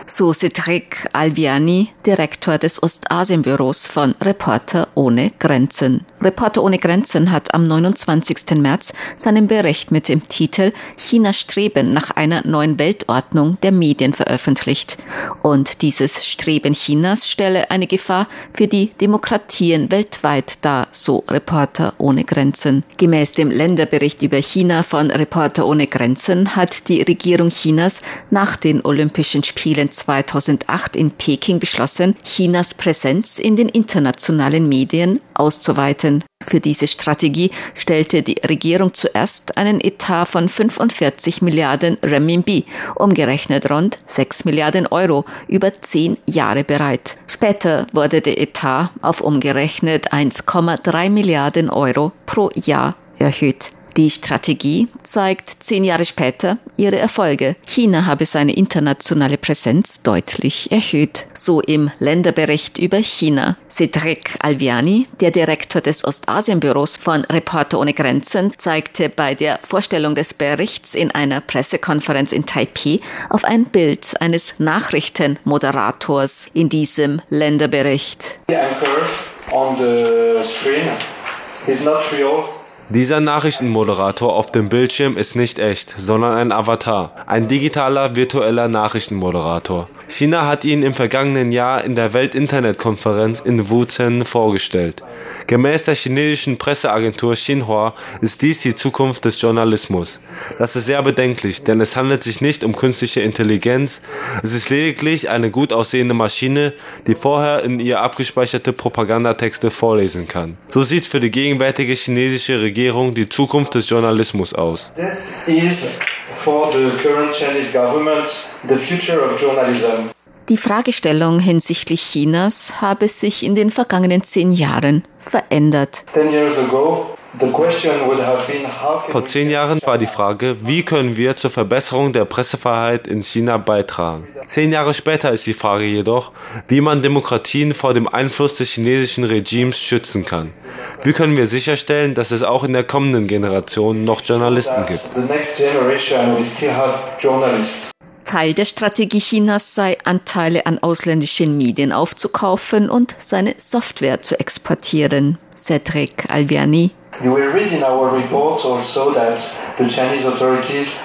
so 0.10 0.34
Cedric 0.34 1.08
Alviani, 1.13 1.89
Direktor 2.06 2.58
des 2.58 2.82
Ostasienbüros 2.82 3.86
von 3.86 4.15
Reporter 4.22 4.88
ohne 4.95 5.32
Grenzen. 5.38 6.06
Reporter 6.22 6.63
ohne 6.63 6.80
Grenzen 6.80 7.32
hat 7.32 7.54
am 7.54 7.63
29. 7.63 8.58
März 8.58 8.93
seinen 9.15 9.48
Bericht 9.48 9.91
mit 9.91 10.10
dem 10.10 10.28
Titel 10.28 10.74
China 10.98 11.32
Streben 11.32 11.93
nach 11.93 12.12
einer 12.12 12.45
neuen 12.45 12.80
Weltordnung 12.80 13.58
der 13.62 13.72
Medien 13.72 14.13
veröffentlicht. 14.13 14.98
Und 15.43 15.82
dieses 15.82 16.26
Streben 16.26 16.74
Chinas 16.74 17.28
stelle 17.28 17.69
eine 17.72 17.88
Gefahr 17.88 18.28
für 18.54 18.67
die 18.67 18.88
Demokratien 19.00 19.91
weltweit 19.91 20.65
dar, 20.65 20.88
so 20.91 21.24
Reporter 21.30 21.93
ohne 22.00 22.24
Grenzen. 22.24 22.84
Gemäß 22.98 23.34
dem 23.34 23.52
Länderbericht 23.52 24.22
über 24.24 24.38
China 24.38 24.84
von 24.84 25.12
Reporter 25.12 25.67
ohne 25.67 25.88
Grenzen 25.88 26.56
hat 26.56 26.89
die 26.89 27.02
Regierung 27.02 27.50
Chinas 27.50 28.02
nach 28.32 28.56
den 28.56 28.84
Olympischen 28.84 29.43
Spielen 29.43 29.91
2008 30.00 30.96
in 30.96 31.12
Peking 31.12 31.60
beschlossen, 31.60 32.16
Chinas 32.24 32.74
Präsenz 32.74 33.40
in 33.40 33.56
den 33.56 33.70
internationalen 33.70 34.68
Medien 34.68 35.22
auszuweiten. 35.34 36.24
Für 36.42 36.60
diese 36.60 36.88
Strategie 36.88 37.52
stellte 37.76 38.24
die 38.24 38.40
Regierung 38.48 38.94
zuerst 38.94 39.58
einen 39.58 39.82
Etat 39.82 40.26
von 40.26 40.48
45 40.50 41.42
Milliarden 41.42 41.98
Renminbi, 42.04 42.66
umgerechnet 42.96 43.70
rund 43.70 44.00
6 44.08 44.46
Milliarden 44.46 44.88
Euro, 44.88 45.26
über 45.48 45.82
zehn 45.82 46.18
Jahre 46.26 46.64
bereit. 46.64 47.18
Später 47.28 47.88
wurde 47.94 48.22
der 48.22 48.40
Etat 48.40 48.90
auf 49.02 49.22
umgerechnet 49.22 50.14
1,3 50.14 51.10
Milliarden 51.10 51.70
Euro 51.70 52.12
pro 52.26 52.50
Jahr 52.56 52.96
erhöht. 53.18 53.72
Die 54.00 54.10
Strategie 54.10 54.88
zeigt 55.04 55.50
zehn 55.50 55.84
Jahre 55.84 56.06
später 56.06 56.58
ihre 56.78 56.98
Erfolge. 56.98 57.58
China 57.68 58.06
habe 58.06 58.26
seine 58.26 58.54
internationale 58.56 59.38
Präsenz 59.38 60.04
deutlich 60.04 60.72
erhöht. 60.72 61.26
So 61.34 61.60
im 61.60 61.92
Länderbericht 62.00 62.78
über 62.78 63.00
China. 63.00 63.58
Cedric 63.70 64.36
Alviani, 64.40 65.08
der 65.20 65.32
Direktor 65.32 65.82
des 65.82 66.06
Ostasienbüros 66.06 66.96
von 66.96 67.26
Reporter 67.26 67.78
ohne 67.78 67.94
Grenzen, 67.94 68.54
zeigte 68.56 69.10
bei 69.10 69.36
der 69.36 69.60
Vorstellung 69.64 70.16
des 70.16 70.34
Berichts 70.34 70.96
in 70.96 71.12
einer 71.12 71.42
Pressekonferenz 71.42 72.32
in 72.32 72.46
Taipei 72.46 73.02
auf 73.30 73.44
ein 73.44 73.66
Bild 73.66 74.14
eines 74.22 74.54
Nachrichtenmoderators 74.60 76.48
in 76.54 76.70
diesem 76.70 77.22
Länderbericht. 77.28 78.38
The 78.48 78.56
anchor 78.56 79.10
on 79.52 79.76
the 79.78 80.42
screen 80.42 80.88
is 81.68 81.84
not 81.84 82.10
real. 82.14 82.59
Dieser 82.91 83.19
Nachrichtenmoderator 83.19 84.34
auf 84.34 84.52
dem 84.52 84.67
Bildschirm 84.67 85.15
ist 85.15 85.36
nicht 85.36 85.60
echt, 85.60 85.93
sondern 85.95 86.36
ein 86.36 86.52
Avatar, 86.52 87.12
ein 87.28 87.47
digitaler 87.47 88.15
virtueller 88.15 88.67
Nachrichtenmoderator. 88.67 89.88
China 90.08 90.47
hat 90.47 90.65
ihn 90.65 90.82
im 90.82 90.95
vergangenen 90.95 91.52
Jahr 91.52 91.84
in 91.84 91.93
der 91.93 92.13
Weltinternetkonferenz 92.13 93.41
in 93.41 93.69
Wuzhen 93.69 94.25
vorgestellt. 94.25 95.04
Gemäß 95.45 95.84
der 95.84 95.93
chinesischen 95.93 96.58
Presseagentur 96.58 97.36
Xinhua 97.36 97.93
ist 98.21 98.41
dies 98.41 98.62
die 98.62 98.73
Zukunft 98.73 99.23
des 99.23 99.39
Journalismus. 99.39 100.19
Das 100.58 100.75
ist 100.75 100.88
sehr 100.88 101.04
bedenklich, 101.04 101.62
denn 101.62 101.82
es 101.82 101.95
handelt 101.95 102.23
sich 102.23 102.41
nicht 102.41 102.63
um 102.63 102.75
künstliche 102.75 103.21
Intelligenz, 103.21 104.02
es 104.41 104.56
ist 104.56 104.71
lediglich 104.71 105.30
eine 105.30 105.52
gut 105.52 105.73
aussehende 105.73 106.15
Maschine, 106.15 106.73
die 107.06 107.13
vorher 107.13 107.63
in 107.63 107.80
ihr 107.80 108.02
abgespeicherte 108.02 108.73
Propagandatexte 108.73 109.69
vorlesen 109.69 110.28
kann. 110.28 110.58
So 110.69 110.82
sieht 110.82 111.06
für 111.06 111.19
die 111.19 111.30
gegenwärtige 111.30 111.93
chinesische 111.93 112.60
Regierung 112.62 112.79
die 113.13 113.28
Zukunft 113.28 113.76
des 113.76 113.89
Journalismus 113.89 114.54
aus. 114.54 114.92
This 114.96 115.48
is 115.48 115.89
for 116.32 116.72
the 116.72 116.89
current 117.04 117.34
Chinese 117.34 117.72
government 117.72 118.28
the 118.68 118.76
future 118.76 119.20
of 119.22 119.39
journalism. 119.42 120.10
Die 120.48 120.58
Fragestellung 120.58 121.39
hinsichtlich 121.39 122.02
Chinas 122.02 122.82
habe 122.82 123.08
sich 123.08 123.44
in 123.44 123.54
den 123.54 123.70
vergangenen 123.70 124.24
zehn 124.24 124.52
Jahren 124.52 125.04
verändert. 125.20 126.04
Ten 126.13 126.32
years 126.32 126.58
ago, 126.58 127.06
vor 129.10 129.26
zehn 129.26 129.50
Jahren 129.50 129.80
war 129.86 129.98
die 130.00 130.08
Frage, 130.08 130.58
wie 130.62 130.84
können 130.84 131.15
wir 131.15 131.36
zur 131.36 131.52
Verbesserung 131.52 132.12
der 132.12 132.26
Pressefreiheit 132.26 133.08
in 133.08 133.22
China 133.22 133.58
beitragen. 133.58 134.28
Zehn 134.48 134.72
Jahre 134.72 134.96
später 134.96 135.32
ist 135.32 135.46
die 135.46 135.54
Frage 135.54 135.86
jedoch, 135.86 136.32
wie 136.68 136.82
man 136.82 137.04
Demokratien 137.04 137.76
vor 137.76 137.94
dem 137.94 138.08
Einfluss 138.08 138.56
des 138.56 138.72
chinesischen 138.72 139.26
Regimes 139.26 139.80
schützen 139.80 140.26
kann. 140.26 140.52
Wie 141.04 141.13
können 141.13 141.38
wir 141.38 141.46
sicherstellen, 141.46 142.15
dass 142.15 142.32
es 142.32 142.42
auch 142.42 142.63
in 142.63 142.74
der 142.74 142.84
kommenden 142.84 143.28
Generation 143.28 144.04
noch 144.04 144.22
Journalisten 144.26 144.86
gibt? 144.88 145.04
Teil 148.26 148.54
der 148.54 148.65
Strategie 148.65 149.20
Chinas 149.20 149.76
sei, 149.76 149.98
Anteile 150.04 150.65
an 150.65 150.80
ausländischen 150.80 151.58
Medien 151.58 151.92
aufzukaufen 151.92 152.89
und 152.89 153.15
seine 153.20 153.56
Software 153.58 154.22
zu 154.22 154.39
exportieren. 154.39 155.38
Cedric 155.56 156.30
Alviani. 156.30 156.92
You 157.24 157.32
will 157.34 157.52
read 157.52 157.74
in 157.74 157.84
our 157.84 158.15
report 158.15 158.63
also 158.63 159.13
that 159.13 159.38
the 159.78 159.89
Chinese 159.89 160.26
authorities 160.26 160.98